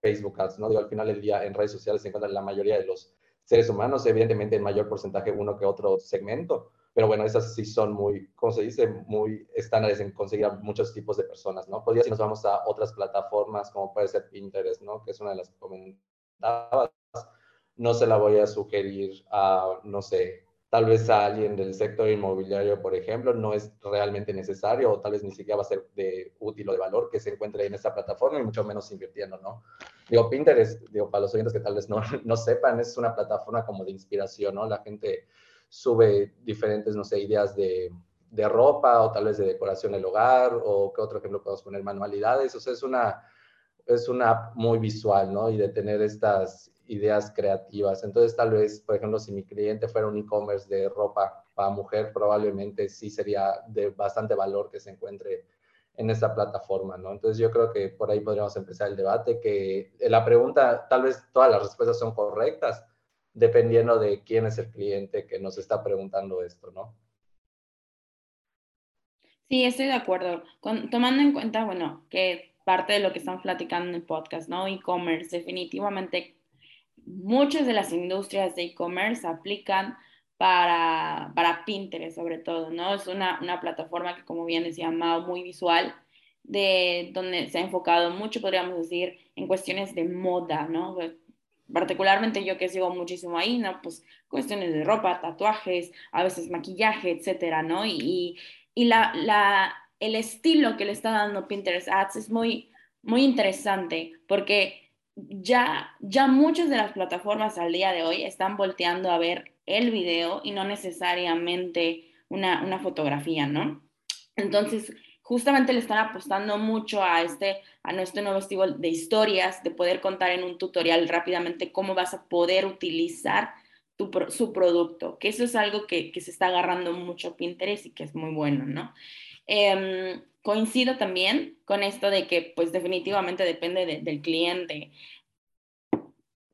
Facebook 0.01 0.41
Ads, 0.41 0.61
¿no? 0.61 0.69
Digo, 0.69 0.81
al 0.81 0.89
final 0.89 1.09
del 1.09 1.21
día 1.21 1.45
en 1.45 1.53
redes 1.53 1.73
sociales 1.73 2.01
se 2.01 2.09
encuentran 2.09 2.33
la 2.33 2.43
mayoría 2.43 2.79
de 2.79 2.87
los 2.87 3.13
seres 3.49 3.71
humanos, 3.71 4.05
evidentemente 4.05 4.57
en 4.57 4.63
mayor 4.63 4.91
porcentaje 4.91 5.33
uno 5.33 5.57
que 5.57 5.65
otro 5.65 5.99
segmento, 5.99 6.71
pero 6.93 7.07
bueno, 7.07 7.25
esas 7.25 7.55
sí 7.55 7.65
son 7.65 7.95
muy, 7.95 8.31
¿cómo 8.35 8.53
se 8.53 8.61
dice? 8.61 8.87
Muy 9.07 9.49
estándares 9.55 10.01
en 10.01 10.13
conseguir 10.13 10.45
a 10.45 10.51
muchos 10.57 10.93
tipos 10.93 11.17
de 11.17 11.25
personas, 11.25 11.67
¿no? 11.67 11.83
Podría 11.83 12.03
si 12.03 12.11
nos 12.11 12.19
vamos 12.19 12.45
a 12.45 12.69
otras 12.69 12.93
plataformas 12.93 13.71
como 13.71 13.95
puede 13.95 14.07
ser 14.09 14.29
Pinterest, 14.29 14.83
¿no? 14.83 15.03
Que 15.03 15.13
es 15.13 15.21
una 15.23 15.31
de 15.31 15.37
las 15.37 15.49
que 15.49 15.57
comentabas, 15.59 16.91
no 17.77 17.95
se 17.95 18.07
la 18.07 18.19
voy 18.19 18.39
a 18.39 18.47
sugerir 18.47 19.25
a, 19.31 19.81
no 19.83 20.03
sé, 20.03 20.45
tal 20.71 20.85
vez 20.85 21.09
a 21.09 21.25
alguien 21.25 21.57
del 21.57 21.73
sector 21.73 22.09
inmobiliario, 22.09 22.81
por 22.83 22.95
ejemplo, 22.95 23.33
no 23.33 23.55
es 23.55 23.73
realmente 23.83 24.35
necesario 24.35 24.93
o 24.93 25.01
tal 25.01 25.13
vez 25.13 25.25
ni 25.25 25.31
siquiera 25.31 25.57
va 25.57 25.63
a 25.63 25.67
ser 25.67 25.89
de 25.95 26.35
útil 26.41 26.69
o 26.69 26.73
de 26.73 26.79
valor 26.79 27.09
que 27.11 27.21
se 27.21 27.31
encuentre 27.31 27.65
en 27.67 27.75
esta 27.75 27.95
plataforma 27.95 28.39
y 28.39 28.43
mucho 28.43 28.65
menos 28.65 28.91
invirtiendo, 28.93 29.39
¿no? 29.39 29.65
Digo, 30.11 30.29
Pinterest, 30.29 30.83
digo, 30.91 31.11
para 31.11 31.23
los 31.23 31.35
oyentes 31.35 31.55
que 31.55 31.61
tal 31.61 31.75
vez 31.75 31.89
no, 31.89 32.01
no 32.25 32.37
sepan, 32.37 32.81
es 32.81 32.97
una 32.99 33.15
plataforma 33.15 33.65
como 33.65 33.85
de 33.85 33.93
inspiración, 33.93 34.55
¿no? 34.55 34.67
La 34.67 34.79
gente 34.79 35.27
sube 35.69 36.35
diferentes, 36.43 36.95
no 36.95 37.05
sé, 37.05 37.19
ideas 37.21 37.57
de, 37.57 37.91
de 38.31 38.49
ropa 38.49 39.01
o 39.01 39.11
tal 39.11 39.25
vez 39.25 39.39
de 39.39 39.47
decoración 39.47 39.93
del 39.93 40.05
hogar 40.05 40.53
o 40.63 40.93
qué 40.93 41.01
otro 41.01 41.19
ejemplo 41.19 41.43
podemos 41.43 41.63
poner, 41.63 41.83
manualidades, 41.83 42.55
o 42.55 42.61
sea, 42.61 42.75
es 42.75 42.83
una, 42.83 43.23
es 43.95 44.09
una 44.09 44.31
app 44.31 44.57
muy 44.57 44.79
visual, 44.79 45.33
¿no? 45.33 45.51
Y 45.51 45.57
de 45.57 45.69
tener 45.69 46.03
estas 46.03 46.71
ideas 46.87 47.33
creativas. 47.35 48.03
Entonces, 48.05 48.37
tal 48.37 48.51
vez, 48.51 48.81
por 48.81 48.97
ejemplo, 48.97 49.19
si 49.19 49.33
mi 49.33 49.45
cliente 49.45 49.89
fuera 49.89 50.07
un 50.07 50.17
e-commerce 50.17 50.69
de 50.69 50.89
ropa 50.89 51.45
para 51.55 51.71
mujer, 51.71 52.13
probablemente 52.13 52.89
sí 52.89 53.11
sería 53.11 53.63
de 53.69 53.91
bastante 53.91 54.35
valor 54.35 54.71
que 54.71 54.81
se 54.81 54.91
encuentre 54.91 55.47
en 55.97 56.11
esta 56.11 56.35
plataforma, 56.35 56.97
¿no? 56.97 57.13
Entonces, 57.13 57.39
yo 57.39 57.51
creo 57.51 57.73
que 57.73 57.89
por 57.89 58.11
ahí 58.11 58.21
podríamos 58.21 58.57
empezar 58.57 58.89
el 58.89 58.97
debate, 58.97 59.41
que 59.41 59.93
la 60.01 60.25
pregunta, 60.25 60.87
tal 60.89 61.03
vez 61.03 61.23
todas 61.33 61.51
las 61.51 61.63
respuestas 61.63 61.99
son 61.99 62.15
correctas, 62.15 62.85
dependiendo 63.33 63.99
de 63.99 64.23
quién 64.23 64.47
es 64.47 64.59
el 64.59 64.71
cliente 64.71 65.27
que 65.27 65.39
nos 65.39 65.59
está 65.59 65.83
preguntando 65.83 66.43
esto, 66.43 66.71
¿no? 66.71 66.95
Sí, 69.49 69.65
estoy 69.65 69.87
de 69.87 69.95
acuerdo. 69.95 70.43
tomando 70.91 71.23
en 71.23 71.33
cuenta, 71.33 71.65
bueno, 71.65 72.05
que 72.11 72.55
parte 72.69 72.93
de 72.93 72.99
lo 72.99 73.15
que 73.15 73.19
estamos 73.19 73.41
platicando 73.41 73.89
en 73.89 73.95
el 73.95 74.03
podcast, 74.03 74.47
¿no? 74.47 74.67
E-commerce, 74.67 75.35
definitivamente 75.35 76.37
muchas 77.07 77.67
de 77.67 77.73
las 77.73 77.95
industrias 77.95 78.55
de 78.57 78.65
e-commerce 78.65 79.27
aplican 79.27 79.97
para, 80.37 81.33
para 81.35 81.65
Pinterest 81.65 82.15
sobre 82.15 82.37
todo, 82.37 82.69
¿no? 82.69 82.95
Es 82.95 83.07
una, 83.07 83.39
una 83.41 83.59
plataforma 83.63 84.15
que, 84.15 84.25
como 84.27 84.45
bien 84.45 84.65
decía 84.65 84.91
Mao, 84.91 85.23
muy 85.23 85.43
visual, 85.43 85.95
de 86.43 87.09
donde 87.15 87.49
se 87.49 87.57
ha 87.57 87.63
enfocado 87.63 88.11
mucho, 88.11 88.43
podríamos 88.43 88.77
decir, 88.77 89.17
en 89.35 89.47
cuestiones 89.47 89.95
de 89.95 90.05
moda, 90.05 90.67
¿no? 90.69 90.99
Particularmente 91.73 92.45
yo 92.45 92.59
que 92.59 92.69
sigo 92.69 92.91
muchísimo 92.91 93.39
ahí, 93.39 93.57
¿no? 93.57 93.81
Pues 93.81 94.05
cuestiones 94.29 94.75
de 94.75 94.85
ropa, 94.85 95.23
tatuajes, 95.23 95.91
a 96.13 96.23
veces 96.23 96.51
maquillaje, 96.51 97.13
etcétera, 97.13 97.63
¿no? 97.63 97.87
Y, 97.87 98.37
y 98.75 98.85
la, 98.85 99.75
el 100.01 100.15
estilo 100.15 100.77
que 100.77 100.85
le 100.85 100.93
está 100.93 101.11
dando 101.11 101.49
Pinterest 101.49 101.89
Ads 101.89 102.17
es 102.17 102.31
muy, 102.31 102.71
muy 103.03 103.25
interesante 103.25 104.13
porque 104.27 104.93
ya, 105.17 105.97
ya 106.01 106.27
muchas 106.27 106.69
de 106.71 106.77
las 106.77 106.93
plataformas 106.93 107.59
al 107.59 107.73
día 107.73 107.93
de 107.93 108.05
hoy 108.05 108.23
están 108.23 108.57
volteando 108.57 109.11
a 109.11 109.19
ver 109.19 109.55
el 109.67 109.91
video 109.91 110.41
y 110.45 110.53
no 110.53 110.65
necesariamente 110.65 112.13
una, 112.29 112.63
una 112.63 112.79
fotografía, 112.79 113.47
¿no? 113.47 113.83
Entonces, 114.37 114.95
justamente 115.23 115.73
le 115.73 115.81
están 115.81 115.99
apostando 115.99 116.57
mucho 116.57 117.03
a 117.03 117.23
este, 117.23 117.61
a 117.83 117.93
nuestro 117.93 118.23
nuevo 118.23 118.39
estilo 118.39 118.71
de 118.71 118.89
historias, 118.89 119.63
de 119.63 119.71
poder 119.71 120.01
contar 120.01 120.31
en 120.31 120.45
un 120.45 120.57
tutorial 120.57 121.09
rápidamente 121.09 121.73
cómo 121.73 121.95
vas 121.95 122.15
a 122.15 122.29
poder 122.29 122.65
utilizar 122.65 123.53
tu, 123.97 124.11
su 124.29 124.53
producto, 124.53 125.19
que 125.19 125.29
eso 125.29 125.45
es 125.45 125.57
algo 125.57 125.87
que, 125.87 126.13
que, 126.13 126.21
se 126.21 126.31
está 126.31 126.47
agarrando 126.47 126.93
mucho 126.93 127.37
Pinterest 127.37 127.87
y 127.87 127.91
que 127.91 128.05
es 128.05 128.15
muy 128.15 128.33
bueno, 128.33 128.65
¿no? 128.65 128.95
Eh, 129.49 130.23
coincido 130.43 130.97
también 130.97 131.59
con 131.65 131.83
esto 131.83 132.09
de 132.09 132.27
que 132.27 132.53
pues 132.55 132.73
definitivamente 132.73 133.45
depende 133.45 134.01
del 134.03 134.23
cliente. 134.23 134.93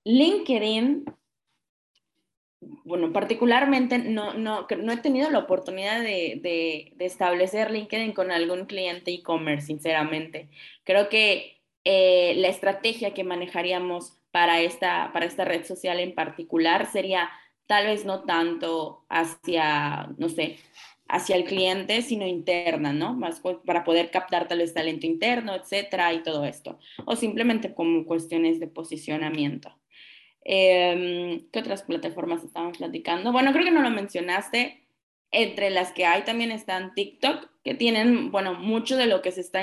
LinkedIn, 0.05 1.05
bueno, 2.85 3.13
particularmente 3.13 3.99
no, 3.99 4.35
no, 4.35 4.67
no 4.79 4.93
he 4.93 4.97
tenido 4.97 5.31
la 5.31 5.41
oportunidad 5.41 6.03
de, 6.03 6.41
de, 6.43 7.05
establecer 7.05 7.71
LinkedIn 7.71 8.13
con 8.13 8.31
algún 8.31 8.67
cliente 8.67 9.13
e-commerce, 9.13 9.67
sinceramente. 9.67 10.49
Creo 10.83 11.09
que 11.09 11.61
eh, 11.85 12.35
la 12.37 12.49
estrategia 12.49 13.15
que 13.15 13.25
manejaríamos 13.25 14.19
para 14.31 14.61
esta, 14.61 15.13
para 15.13 15.27
esta 15.27 15.45
red 15.45 15.65
social 15.65 16.01
en 16.01 16.15
particular 16.15 16.91
sería 16.91 17.31
tal 17.67 17.87
vez 17.87 18.05
no 18.05 18.25
tanto 18.25 19.07
hacia, 19.09 20.09
no 20.19 20.29
sé, 20.29 20.59
hacia 21.15 21.37
el 21.37 21.45
cliente, 21.45 22.03
sino 22.03 22.27
interna, 22.27 22.93
¿no? 22.93 23.15
Más 23.15 23.41
para 23.65 23.85
poder 23.85 24.11
captar 24.11 24.49
tal 24.49 24.59
vez 24.59 24.75
talento 24.75 25.07
interno, 25.07 25.55
etcétera, 25.55 26.13
y 26.13 26.25
todo 26.25 26.45
esto. 26.45 26.81
O 27.05 27.15
simplemente 27.15 27.73
como 27.73 28.05
cuestiones 28.05 28.59
de 28.59 28.67
posicionamiento. 28.67 29.73
Em, 30.43 31.49
¿Qué 31.53 31.61
otras 31.61 31.85
plataformas 31.85 32.43
estamos 32.43 32.79
platicando? 32.79 33.31
Bueno, 33.31 33.53
creo 33.53 33.65
que 33.65 33.71
no 33.71 33.83
lo 33.83 33.91
mencionaste. 33.91 34.89
Entre 35.31 35.71
las 35.71 35.93
que 35.93 36.05
hay 36.05 36.23
también 36.23 36.51
están 36.51 36.95
TikTok, 36.95 37.49
que 37.63 37.75
tienen, 37.75 38.33
bueno, 38.33 38.55
mucho 38.55 38.97
de 38.97 39.07
lo 39.07 39.23
que 39.23 39.31
se 39.31 39.41
está, 39.41 39.63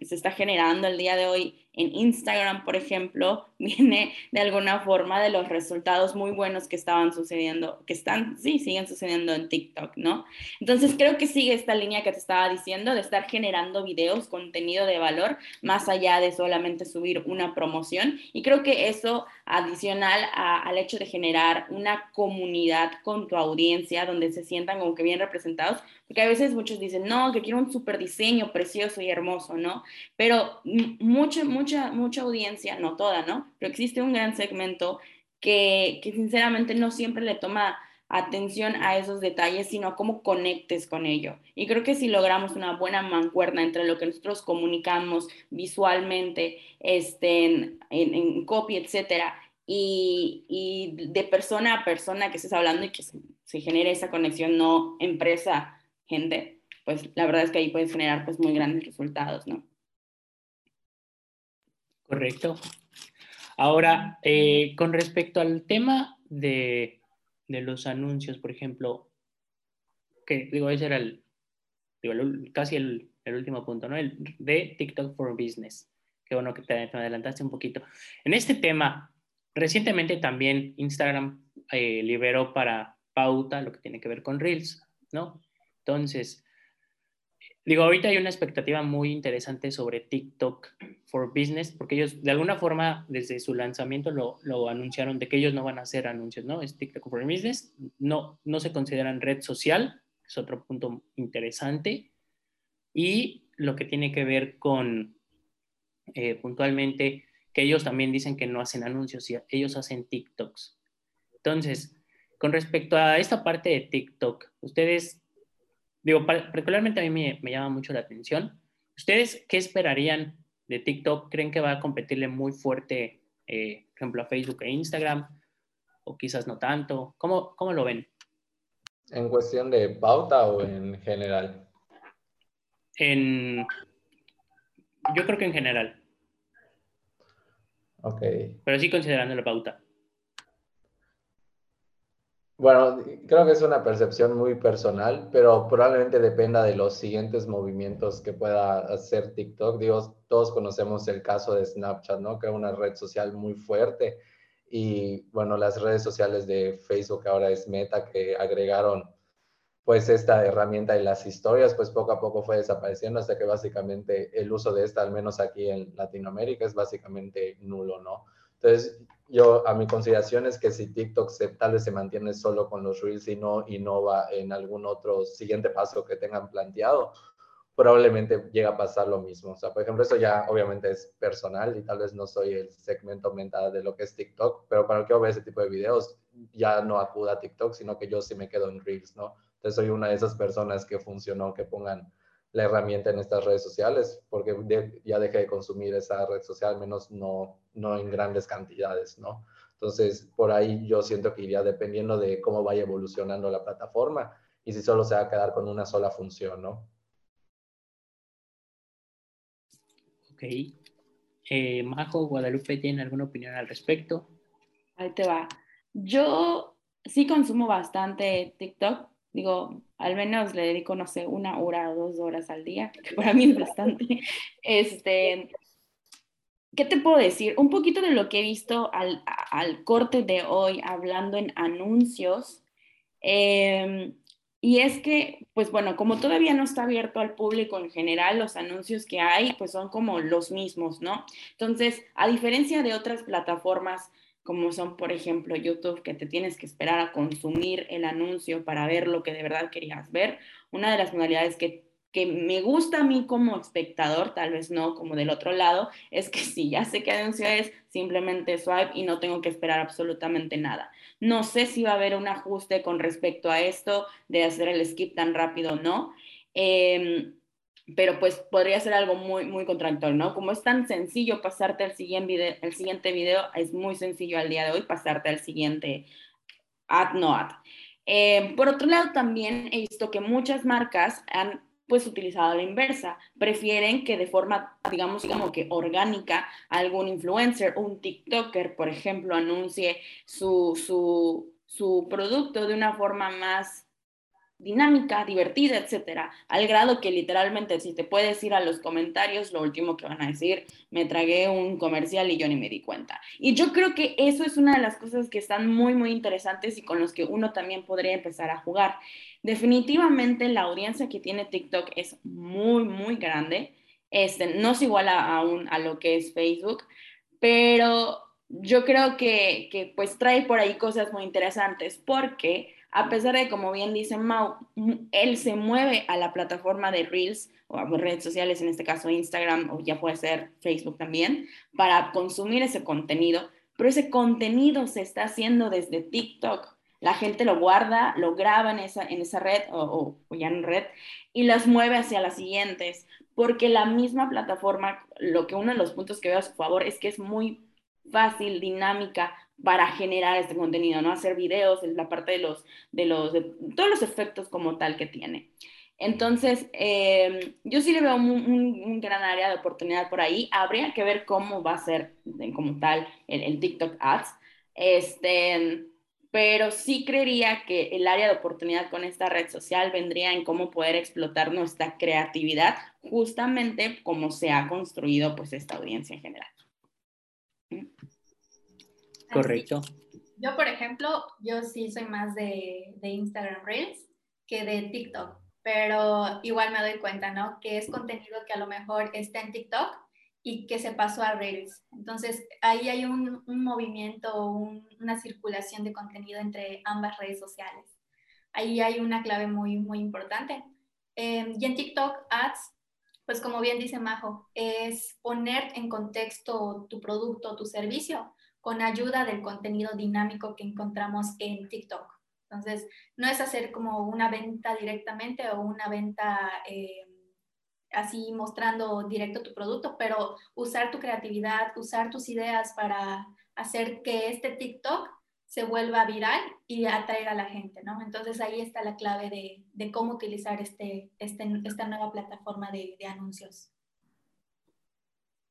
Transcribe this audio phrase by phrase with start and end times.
[0.00, 5.22] se está generando el día de hoy en Instagram, por ejemplo, viene de alguna forma
[5.22, 9.92] de los resultados muy buenos que estaban sucediendo, que están, sí, siguen sucediendo en TikTok,
[9.96, 10.24] ¿no?
[10.60, 14.84] Entonces creo que sigue esta línea que te estaba diciendo de estar generando videos, contenido
[14.86, 18.18] de valor, más allá de solamente subir una promoción.
[18.32, 24.32] Y creo que eso adicional al hecho de generar una comunidad con tu audiencia donde
[24.32, 27.72] se sientan como que bien representados, porque a veces muchos dicen, no, que quiero un
[27.72, 29.82] super diseño precioso y hermoso, ¿no?
[30.16, 33.52] Pero mucha, mucha, mucha audiencia, no toda, ¿no?
[33.58, 34.98] Pero existe un gran segmento
[35.40, 37.78] que, que sinceramente no siempre le toma
[38.08, 41.38] atención a esos detalles, sino cómo conectes con ello.
[41.54, 47.46] Y creo que si logramos una buena mancuerna entre lo que nosotros comunicamos visualmente, este,
[47.46, 49.34] en, en, copy, etcétera,
[49.66, 54.10] y, y, de persona a persona que estés hablando y que se, se genere esa
[54.10, 58.84] conexión, no empresa gente, pues la verdad es que ahí puedes generar pues muy grandes
[58.84, 59.62] resultados, ¿no?
[62.12, 62.56] Correcto.
[63.56, 67.00] Ahora, eh, con respecto al tema de,
[67.48, 69.10] de, los anuncios, por ejemplo,
[70.26, 71.24] que digo, ese era el,
[72.02, 72.14] digo,
[72.52, 73.96] casi el, el, último punto, ¿no?
[73.96, 75.90] El de TikTok for Business.
[76.26, 77.80] Qué bueno que te, adelantaste un poquito.
[78.24, 79.10] En este tema,
[79.54, 85.40] recientemente también Instagram eh, liberó para pauta lo que tiene que ver con Reels, ¿no?
[85.78, 86.44] Entonces,
[87.64, 90.68] digo, ahorita hay una expectativa muy interesante sobre TikTok
[91.04, 95.54] for Business, porque ellos de alguna forma desde su lanzamiento lo, anunciaron de que ellos
[95.54, 96.62] no van a hacer anuncios, ¿no?
[96.62, 102.12] Es TikTok for Business, no, no se consideran red social, es otro punto interesante,
[102.94, 105.16] y lo que tiene que ver con
[106.14, 110.78] eh, puntualmente que ellos también dicen que no hacen anuncios, ellos hacen TikToks.
[111.34, 111.96] Entonces,
[112.38, 115.21] con respecto a esta parte de TikTok, ¿ustedes
[116.02, 118.60] digo, particularmente a mí me, me, llama mucho la atención.
[118.96, 120.36] ¿Ustedes qué esperarían
[120.68, 121.30] de TikTok?
[121.30, 125.26] ¿Creen que va a competirle muy fuerte, eh, por ejemplo, a Facebook e Instagram?
[126.04, 127.14] ¿O quizás no tanto?
[127.18, 128.06] ¿Cómo, cómo lo ven?
[129.10, 131.68] ¿En cuestión de pauta o en general?
[132.96, 133.66] En...
[135.14, 136.02] Yo creo que en general.
[138.02, 138.22] Ok.
[138.64, 139.81] Pero sí considerando la pauta.
[142.62, 148.20] Bueno, creo que es una percepción muy personal, pero probablemente dependa de los siguientes movimientos
[148.20, 149.80] que pueda hacer TikTok.
[149.80, 152.38] Digo, todos conocemos el caso de Snapchat, ¿no?
[152.38, 154.20] Que es una red social muy fuerte.
[154.70, 159.10] Y bueno, las redes sociales de Facebook ahora es Meta, que agregaron
[159.82, 164.40] pues esta herramienta y las historias, pues poco a poco fue desapareciendo hasta que básicamente
[164.40, 168.24] el uso de esta, al menos aquí en Latinoamérica, es básicamente nulo, ¿no?
[168.62, 172.68] Entonces, yo a mi consideración es que si TikTok se, tal vez se mantiene solo
[172.68, 177.12] con los Reels y no innova en algún otro siguiente paso que tengan planteado,
[177.74, 179.52] probablemente llega a pasar lo mismo.
[179.52, 182.70] O sea, por ejemplo, eso ya obviamente es personal y tal vez no soy el
[182.70, 185.70] segmento mental de lo que es TikTok, pero para que yo vea ese tipo de
[185.70, 186.18] videos,
[186.52, 189.34] ya no acuda a TikTok, sino que yo sí me quedo en Reels, ¿no?
[189.56, 192.12] Entonces soy una de esas personas que funcionó, que pongan
[192.52, 194.54] la herramienta en estas redes sociales, porque
[195.04, 199.44] ya dejé de consumir esa red social, al menos no, no en grandes cantidades, ¿no?
[199.74, 204.32] Entonces, por ahí yo siento que iría dependiendo de cómo vaya evolucionando la plataforma
[204.64, 206.88] y si solo se va a quedar con una sola función, ¿no?
[210.32, 210.42] Ok.
[211.50, 214.28] Eh, Majo, Guadalupe, ¿tiene alguna opinión al respecto?
[214.96, 215.48] Ahí te va.
[215.92, 221.94] Yo sí consumo bastante TikTok, digo, al menos le dedico, no sé, una hora o
[221.94, 224.20] dos horas al día, que para mí es bastante.
[224.62, 225.50] Este,
[226.74, 227.54] ¿Qué te puedo decir?
[227.56, 232.62] Un poquito de lo que he visto al, al corte de hoy hablando en anuncios.
[233.20, 234.14] Eh,
[234.64, 238.54] y es que, pues bueno, como todavía no está abierto al público en general, los
[238.54, 241.26] anuncios que hay, pues son como los mismos, ¿no?
[241.50, 246.66] Entonces, a diferencia de otras plataformas como son, por ejemplo, YouTube, que te tienes que
[246.66, 250.38] esperar a consumir el anuncio para ver lo que de verdad querías ver.
[250.70, 254.94] Una de las modalidades que, que me gusta a mí como espectador, tal vez no
[254.94, 259.04] como del otro lado, es que si ya sé qué anuncio es, simplemente swipe y
[259.04, 260.90] no tengo que esperar absolutamente nada.
[261.20, 264.84] No sé si va a haber un ajuste con respecto a esto de hacer el
[264.84, 266.14] skip tan rápido o no.
[266.54, 267.32] Eh,
[267.96, 269.66] pero pues podría ser algo muy, muy
[270.14, 270.34] ¿no?
[270.34, 274.48] Como es tan sencillo pasarte al siguiente video, el siguiente video, es muy sencillo al
[274.48, 276.06] día de hoy pasarte al siguiente
[276.88, 277.50] ad, no ad.
[278.06, 283.18] Eh, por otro lado, también he visto que muchas marcas han pues utilizado la inversa,
[283.38, 290.00] prefieren que de forma, digamos, como que orgánica, algún influencer, un TikToker, por ejemplo, anuncie
[290.24, 293.86] su, su, su producto de una forma más
[294.62, 299.60] dinámica, divertida, etcétera, al grado que literalmente si te puedes ir a los comentarios, lo
[299.60, 303.20] último que van a decir, me tragué un comercial y yo ni me di cuenta.
[303.38, 306.78] Y yo creo que eso es una de las cosas que están muy, muy interesantes
[306.78, 308.96] y con los que uno también podría empezar a jugar.
[309.42, 313.74] Definitivamente la audiencia que tiene TikTok es muy, muy grande.
[314.10, 316.84] Este, no es igual a, a lo que es Facebook,
[317.40, 323.34] pero yo creo que, que pues trae por ahí cosas muy interesantes porque a pesar
[323.34, 324.56] de, como bien dice Mau,
[325.12, 329.08] él se mueve a la plataforma de Reels o a redes sociales, en este caso
[329.08, 335.00] Instagram o ya puede ser Facebook también, para consumir ese contenido, pero ese contenido se
[335.00, 336.76] está haciendo desde TikTok.
[337.00, 340.84] La gente lo guarda, lo graba en esa, en esa red o, ya en red
[341.32, 345.92] y las mueve hacia las siguientes, porque la misma plataforma, lo que uno de los
[345.92, 347.58] puntos que veo a su favor es que es muy
[348.10, 351.12] fácil, dinámica para generar este contenido, ¿no?
[351.12, 353.32] Hacer videos, la parte de los, de los,
[353.76, 355.50] todos los efectos como tal que tiene.
[355.98, 360.48] Entonces, eh, yo sí le veo un, un, gran área de oportunidad por ahí.
[360.50, 362.14] Habría que ver cómo va a ser
[362.54, 364.34] como tal el, el, TikTok Ads.
[364.74, 365.86] Este,
[366.32, 370.70] pero sí creería que el área de oportunidad con esta red social vendría en cómo
[370.70, 376.48] poder explotar nuestra creatividad, justamente como se ha construido pues esta audiencia en general.
[379.32, 379.80] Correcto.
[380.36, 383.98] Yo, por ejemplo, yo sí soy más de, de Instagram Reels
[384.46, 387.58] que de TikTok, pero igual me doy cuenta, ¿no?
[387.60, 389.96] Que es contenido que a lo mejor está en TikTok
[390.42, 391.84] y que se pasó a Reels.
[391.92, 394.44] Entonces, ahí hay un, un movimiento,
[395.00, 397.96] una circulación de contenido entre ambas redes sociales.
[398.52, 400.64] Ahí hay una clave muy, muy importante.
[401.14, 402.72] Eh, y en TikTok Ads,
[403.24, 409.26] pues como bien dice Majo, es poner en contexto tu producto, tu servicio con ayuda
[409.26, 412.10] del contenido dinámico que encontramos en TikTok.
[412.48, 417.08] Entonces, no es hacer como una venta directamente o una venta eh,
[417.90, 424.28] así mostrando directo tu producto, pero usar tu creatividad, usar tus ideas para hacer que
[424.28, 425.10] este TikTok
[425.44, 428.00] se vuelva viral y atraiga a la gente, ¿no?
[428.00, 432.96] Entonces ahí está la clave de, de cómo utilizar este, este, esta nueva plataforma de,
[432.98, 433.70] de anuncios.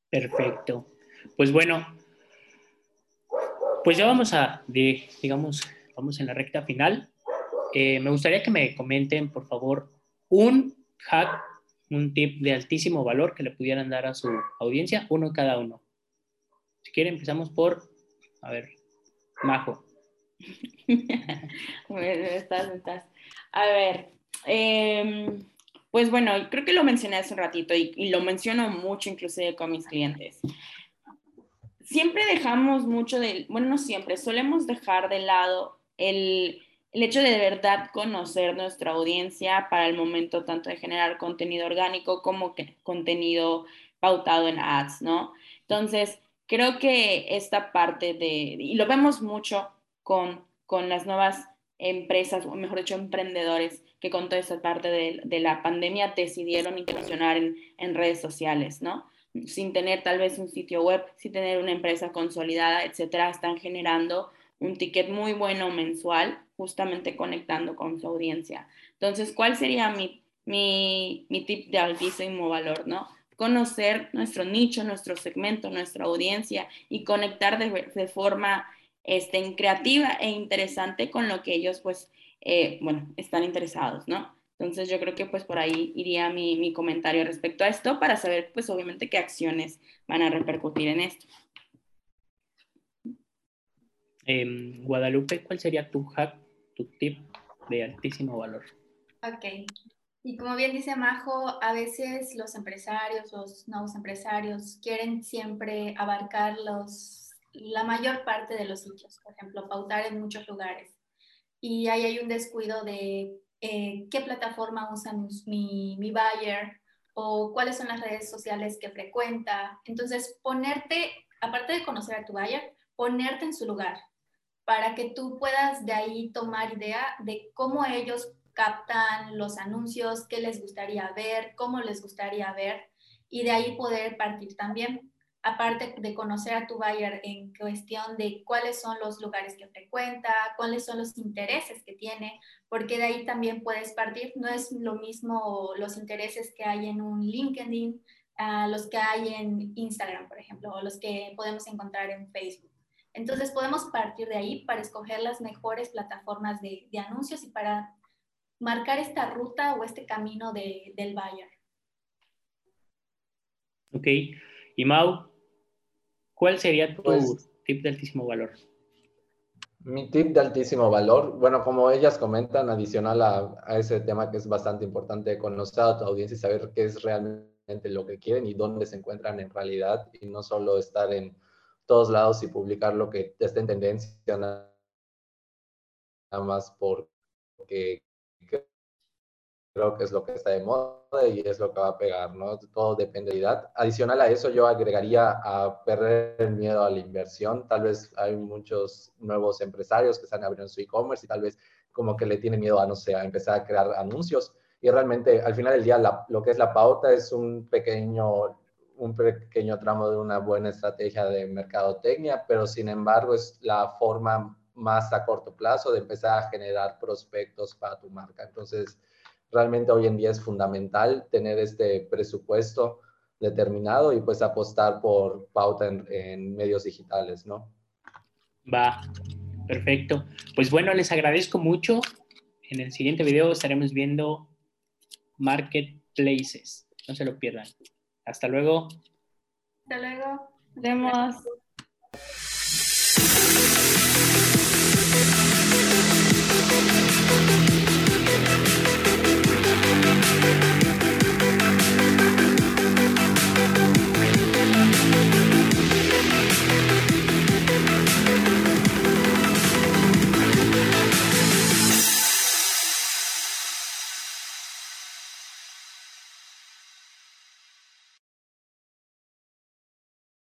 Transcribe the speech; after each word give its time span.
Perfecto. 0.10 0.88
Pues 1.38 1.52
bueno, 1.52 1.86
pues 3.84 3.98
ya 3.98 4.06
vamos 4.06 4.34
a, 4.34 4.64
digamos, 4.68 5.62
vamos 5.96 6.20
en 6.20 6.28
la 6.28 6.34
recta 6.34 6.64
final. 6.64 7.10
Eh, 7.74 8.00
me 8.00 8.10
gustaría 8.10 8.44
que 8.44 8.52
me 8.52 8.76
comenten, 8.76 9.30
por 9.30 9.48
favor, 9.48 9.92
un 10.30 10.76
hack, 11.00 11.42
un 11.90 12.14
tip 12.14 12.42
de 12.42 12.54
altísimo 12.54 13.04
valor 13.04 13.34
que 13.34 13.44
le 13.44 13.52
pudieran 13.52 13.90
dar 13.90 14.06
a 14.06 14.14
su 14.14 14.30
audiencia, 14.60 15.06
uno 15.10 15.32
cada 15.34 15.58
uno. 15.58 15.82
Si 16.84 16.92
quieren, 16.92 17.14
empezamos 17.14 17.50
por, 17.50 17.84
a 18.42 18.52
ver, 18.52 18.70
Majo. 19.44 19.84
estás, 21.90 22.72
estás. 22.72 23.06
A 23.52 23.66
ver, 23.66 24.10
em, 24.46 25.44
pues 25.92 26.10
bueno, 26.10 26.32
creo 26.50 26.66
que 26.66 26.74
lo 26.74 26.84
mencioné 26.84 27.18
hace 27.18 27.34
un 27.34 27.40
ratito 27.40 27.76
y, 27.76 27.92
y, 27.96 28.10
lo 28.10 28.22
menciono 28.22 28.70
mucho 28.70 29.10
inclusive 29.10 29.56
con 29.56 29.72
mis 29.72 29.86
clientes. 29.86 30.40
Siempre 31.92 32.26
dejamos 32.26 32.86
mucho 32.88 33.20
de, 33.20 33.46
bueno, 33.50 33.68
no 33.68 33.78
siempre, 33.78 34.16
solemos 34.16 34.66
dejar 34.66 35.10
de 35.10 35.20
lado 35.20 35.78
el, 35.98 36.62
el 36.94 37.04
hecho 37.04 37.22
de 37.22 37.32
de 37.32 37.38
verdad 37.38 37.90
conocer 37.92 38.56
nuestra 38.56 38.92
audiencia 38.92 39.68
para 39.70 39.88
el 39.88 39.98
momento 39.98 40.46
tanto 40.46 40.70
de 40.70 40.78
generar 40.78 41.18
contenido 41.18 41.66
orgánico 41.66 42.22
como 42.22 42.56
que 42.56 42.78
contenido 42.84 43.66
pautado 44.00 44.48
en 44.48 44.58
ads, 44.58 45.02
¿no? 45.02 45.34
Entonces, 45.64 46.20
creo 46.48 46.80
que 46.80 47.36
esta 47.36 47.74
parte 47.74 48.14
de, 48.14 48.56
y 48.58 48.76
lo 48.76 48.86
vemos 48.86 49.22
mucho 49.22 49.70
con, 50.02 50.46
con 50.66 50.88
las 50.88 51.06
nuevas 51.06 51.46
empresas, 51.78 52.46
o 52.46 52.56
mejor 52.56 52.78
dicho, 52.78 52.96
emprendedores 52.96 53.84
que 54.00 54.10
con 54.10 54.30
toda 54.30 54.40
esta 54.40 54.62
parte 54.62 54.90
de, 54.90 55.20
de 55.26 55.40
la 55.42 55.62
pandemia 55.62 56.14
decidieron 56.16 56.78
incursionar 56.78 57.36
en, 57.36 57.58
en, 57.78 57.96
redes 57.96 58.22
sociales, 58.22 58.82
¿no? 58.82 59.06
Sin 59.46 59.74
tener 59.74 60.04
tal 60.04 60.20
vez 60.20 60.38
un 60.40 60.50
sitio 60.50 60.84
web, 60.84 61.04
sin 61.16 61.32
tener 61.32 61.58
una 61.60 61.72
empresa 61.72 62.12
consolidada, 62.12 62.84
etcétera, 62.84 63.30
están 63.30 63.58
generando 63.58 64.32
un 64.60 64.78
ticket 64.78 65.10
muy 65.10 65.34
bueno 65.34 65.70
mensual, 65.72 66.40
justamente 66.58 67.16
conectando 67.16 67.76
con 67.76 68.00
su 68.00 68.08
audiencia. 68.08 68.68
Entonces, 68.94 69.34
¿cuál 69.34 69.56
sería 69.56 69.90
mi, 69.90 70.22
mi, 70.46 71.26
mi 71.30 71.46
tip 71.46 71.72
de 71.72 71.80
altísimo 71.80 72.50
valor, 72.50 72.88
no? 72.88 73.08
Conocer 73.36 74.10
nuestro 74.14 74.44
nicho, 74.44 74.84
nuestro 74.84 75.16
segmento, 75.16 75.70
nuestra 75.72 76.06
audiencia 76.06 76.68
y 76.90 77.04
conectar 77.04 77.58
de, 77.58 77.92
de 77.96 78.08
forma 78.08 78.68
este, 79.04 79.56
creativa 79.56 80.10
e 80.20 80.30
interesante 80.30 81.10
con 81.10 81.28
lo 81.28 81.42
que 81.42 81.56
ellos, 81.56 81.80
pues, 81.82 82.12
eh, 82.42 82.78
bueno, 82.82 83.08
están 83.18 83.44
interesados, 83.44 84.08
¿no? 84.08 84.36
Entonces 84.62 84.90
yo 84.90 85.00
creo 85.00 85.16
que 85.16 85.26
pues 85.26 85.44
por 85.44 85.58
ahí 85.58 85.92
iría 85.96 86.30
mi, 86.30 86.56
mi, 86.56 86.72
comentario 86.72 87.24
respecto 87.24 87.64
a 87.64 87.68
esto 87.68 88.00
para 88.00 88.16
saber 88.16 88.52
pues 88.54 88.70
obviamente 88.70 89.10
qué 89.10 89.18
acciones 89.18 89.80
van 90.08 90.22
a 90.22 90.30
repercutir 90.30 90.88
en 90.88 91.00
esto. 91.00 91.26
Eh, 94.28 94.46
Guadalupe, 94.84 95.44
¿cuál 95.44 95.60
sería 95.60 95.90
tu 95.90 96.04
hack, 96.04 96.38
tu 96.76 96.86
tip 97.00 97.18
de 97.72 97.86
altísimo 97.86 98.38
valor? 98.38 98.64
Ok. 99.24 99.66
Y 100.22 100.38
como 100.38 100.56
bien 100.56 100.74
dice 100.74 100.96
Majo, 100.96 101.58
a 101.64 101.74
veces 101.74 102.36
los 102.36 102.54
empresarios, 102.54 103.34
los 103.34 103.68
nuevos 103.68 103.96
empresarios 103.96 104.78
quieren 104.84 105.24
siempre 105.24 105.96
abarcar 105.98 106.56
los, 106.64 107.32
la 107.54 107.84
mayor 107.84 108.24
parte 108.26 108.54
de 108.54 108.66
los 108.66 108.82
sitios, 108.82 109.20
por 109.24 109.34
ejemplo, 109.34 109.68
pautar 109.68 110.06
en 110.06 110.22
muchos 110.22 110.48
lugares. 110.48 110.96
Y 111.60 111.88
ahí 111.88 112.06
hay 112.06 112.20
un 112.20 112.28
descuido 112.28 112.84
de 112.84 113.42
eh, 113.62 114.08
qué 114.10 114.22
plataforma 114.22 114.92
usa 114.92 115.14
mi, 115.14 115.96
mi 115.98 116.12
buyer 116.12 116.82
o 117.14 117.54
cuáles 117.54 117.78
son 117.78 117.88
las 117.88 118.02
redes 118.02 118.30
sociales 118.30 118.78
que 118.80 118.90
frecuenta. 118.90 119.80
Entonces, 119.86 120.40
ponerte, 120.42 121.12
aparte 121.42 121.74
de 121.74 121.86
conocer 121.86 122.18
a 122.18 122.26
tu 122.26 122.34
buyer, 122.34 122.76
ponerte 122.96 123.46
en 123.46 123.54
su 123.54 123.66
lugar 123.66 123.98
para 124.66 124.96
que 124.96 125.12
tú 125.16 125.38
puedas 125.40 125.86
de 125.86 125.94
ahí 125.94 126.32
tomar 126.32 126.74
idea 126.74 127.16
de 127.20 127.52
cómo 127.54 127.86
ellos 127.86 128.32
captan 128.54 129.38
los 129.38 129.58
anuncios, 129.58 130.28
qué 130.28 130.40
les 130.40 130.62
gustaría 130.62 131.12
ver, 131.16 131.54
cómo 131.56 131.80
les 131.80 132.02
gustaría 132.02 132.52
ver 132.54 132.90
y 133.30 133.44
de 133.44 133.52
ahí 133.52 133.76
poder 133.76 134.18
partir 134.18 134.56
también. 134.56 135.12
Aparte 135.44 135.96
de 135.98 136.14
conocer 136.14 136.54
a 136.54 136.68
tu 136.68 136.78
buyer 136.78 137.20
en 137.24 137.52
cuestión 137.56 138.16
de 138.18 138.44
cuáles 138.46 138.80
son 138.80 138.98
los 139.00 139.20
lugares 139.22 139.56
que 139.58 139.68
frecuenta, 139.68 140.32
cuáles 140.56 140.86
son 140.86 141.00
los 141.00 141.18
intereses 141.18 141.84
que 141.84 141.94
tiene, 141.94 142.40
porque 142.70 142.98
de 142.98 143.04
ahí 143.04 143.26
también 143.26 143.64
puedes 143.64 143.94
partir. 143.94 144.34
No 144.36 144.48
es 144.48 144.72
lo 144.72 144.96
mismo 144.96 145.72
los 145.78 145.98
intereses 145.98 146.54
que 146.56 146.64
hay 146.64 146.88
en 146.88 147.02
un 147.02 147.26
LinkedIn, 147.26 148.00
los 148.70 148.88
que 148.88 148.98
hay 148.98 149.34
en 149.34 149.74
Instagram, 149.76 150.28
por 150.28 150.40
ejemplo, 150.40 150.74
o 150.74 150.82
los 150.82 151.00
que 151.00 151.34
podemos 151.36 151.66
encontrar 151.68 152.12
en 152.12 152.32
Facebook. 152.32 152.72
Entonces 153.14 153.52
podemos 153.52 153.86
partir 153.86 154.28
de 154.28 154.38
ahí 154.38 154.64
para 154.66 154.82
escoger 154.82 155.22
las 155.22 155.42
mejores 155.42 155.90
plataformas 155.90 156.62
de, 156.62 156.88
de 156.92 157.00
anuncios 157.00 157.44
y 157.44 157.50
para 157.50 157.96
marcar 158.60 159.00
esta 159.00 159.32
ruta 159.32 159.74
o 159.74 159.84
este 159.84 160.06
camino 160.06 160.54
de, 160.54 160.94
del 160.96 161.16
buyer. 161.16 161.50
Ok. 163.94 164.08
Y 164.78 164.86
Mau, 164.86 165.31
¿cuál 166.42 166.58
sería 166.58 166.96
tu 166.96 167.04
pues, 167.04 167.48
tip 167.66 167.84
de 167.84 167.90
altísimo 167.90 168.26
valor? 168.26 168.50
Mi 169.82 170.10
tip 170.10 170.34
de 170.34 170.40
altísimo 170.40 170.90
valor, 170.90 171.38
bueno, 171.38 171.64
como 171.64 171.92
ellas 171.92 172.18
comentan, 172.18 172.68
adicional 172.68 173.22
a, 173.22 173.56
a 173.64 173.78
ese 173.78 174.00
tema 174.00 174.32
que 174.32 174.38
es 174.38 174.48
bastante 174.48 174.84
importante, 174.84 175.38
conocer 175.38 175.84
a 175.84 176.00
tu 176.00 176.06
audiencia 176.06 176.34
y 176.34 176.40
saber 176.40 176.72
qué 176.74 176.86
es 176.86 177.04
realmente 177.04 177.90
lo 177.90 178.08
que 178.08 178.18
quieren 178.18 178.48
y 178.48 178.56
dónde 178.56 178.88
se 178.88 178.96
encuentran 178.96 179.40
en 179.40 179.52
realidad 179.52 180.10
y 180.20 180.26
no 180.26 180.42
solo 180.42 180.80
estar 180.80 181.14
en 181.14 181.38
todos 181.86 182.10
lados 182.10 182.42
y 182.42 182.48
publicar 182.48 182.96
lo 182.96 183.12
que 183.12 183.36
esté 183.38 183.60
en 183.60 183.68
tendencia, 183.68 184.18
nada 184.36 184.74
más 186.32 186.76
porque 186.80 188.02
creo 189.74 189.96
que 189.96 190.04
es 190.04 190.12
lo 190.12 190.24
que 190.24 190.34
está 190.34 190.52
de 190.52 190.64
moda 190.64 191.28
y 191.28 191.42
es 191.46 191.60
lo 191.60 191.74
que 191.74 191.80
va 191.80 191.90
a 191.90 191.98
pegar, 191.98 192.36
¿no? 192.36 192.58
Todo 192.74 192.96
depende 192.96 193.32
de 193.32 193.40
edad. 193.40 193.72
Adicional 193.76 194.20
a 194.22 194.28
eso, 194.28 194.50
yo 194.50 194.68
agregaría 194.68 195.40
a 195.44 195.84
perder 195.84 196.36
el 196.40 196.52
miedo 196.52 196.84
a 196.84 196.90
la 196.90 197.00
inversión. 197.00 197.68
Tal 197.68 197.84
vez 197.84 198.12
hay 198.18 198.36
muchos 198.36 199.12
nuevos 199.20 199.62
empresarios 199.62 200.20
que 200.20 200.26
están 200.26 200.44
abriendo 200.44 200.70
su 200.70 200.82
e-commerce 200.82 201.26
y 201.26 201.30
tal 201.30 201.42
vez 201.42 201.58
como 201.92 202.16
que 202.16 202.26
le 202.26 202.38
tienen 202.38 202.60
miedo 202.60 202.80
a, 202.80 202.88
no 202.88 202.96
sé, 202.96 203.16
a 203.16 203.24
empezar 203.24 203.60
a 203.60 203.64
crear 203.66 203.92
anuncios. 203.96 204.54
Y 204.82 204.90
realmente, 204.90 205.42
al 205.42 205.56
final 205.56 205.74
del 205.74 205.84
día, 205.84 205.98
la, 205.98 206.26
lo 206.30 206.42
que 206.42 206.52
es 206.52 206.58
la 206.58 206.74
pauta 206.74 207.12
es 207.12 207.32
un 207.32 207.68
pequeño 207.70 208.58
un 208.98 209.16
pequeño 209.16 209.80
tramo 209.80 210.12
de 210.12 210.18
una 210.18 210.38
buena 210.38 210.70
estrategia 210.70 211.26
de 211.26 211.48
mercadotecnia, 211.48 212.46
pero 212.48 212.68
sin 212.68 212.88
embargo 212.88 213.34
es 213.34 213.58
la 213.62 213.96
forma 213.98 214.56
más 214.76 215.12
a 215.12 215.26
corto 215.26 215.56
plazo 215.56 215.92
de 215.92 216.00
empezar 216.00 216.38
a 216.38 216.50
generar 216.50 217.00
prospectos 217.00 217.74
para 217.74 218.00
tu 218.00 218.12
marca. 218.12 218.44
Entonces, 218.44 219.00
realmente 219.52 219.92
hoy 219.92 220.08
en 220.08 220.18
día 220.18 220.32
es 220.32 220.42
fundamental 220.42 221.28
tener 221.32 221.60
este 221.60 222.08
presupuesto 222.10 223.02
determinado 223.40 224.14
y 224.14 224.22
pues 224.22 224.42
apostar 224.42 225.02
por 225.02 225.48
pauta 225.52 225.88
en, 225.88 226.06
en 226.10 226.56
medios 226.56 226.84
digitales, 226.84 227.46
¿no? 227.46 227.72
Va, 228.72 229.02
perfecto. 229.68 230.26
Pues 230.56 230.70
bueno, 230.70 230.94
les 230.94 231.12
agradezco 231.12 231.58
mucho. 231.58 232.02
En 232.70 232.80
el 232.80 232.92
siguiente 232.92 233.24
video 233.24 233.52
estaremos 233.52 233.94
viendo 233.94 234.48
marketplaces. 235.38 236.88
No 237.08 237.16
se 237.16 237.26
lo 237.26 237.38
pierdan. 237.40 237.66
Hasta 238.26 238.48
luego. 238.48 238.88
Hasta 239.84 239.98
luego. 239.98 240.50
Nos 240.76 240.84
vemos. 240.84 241.36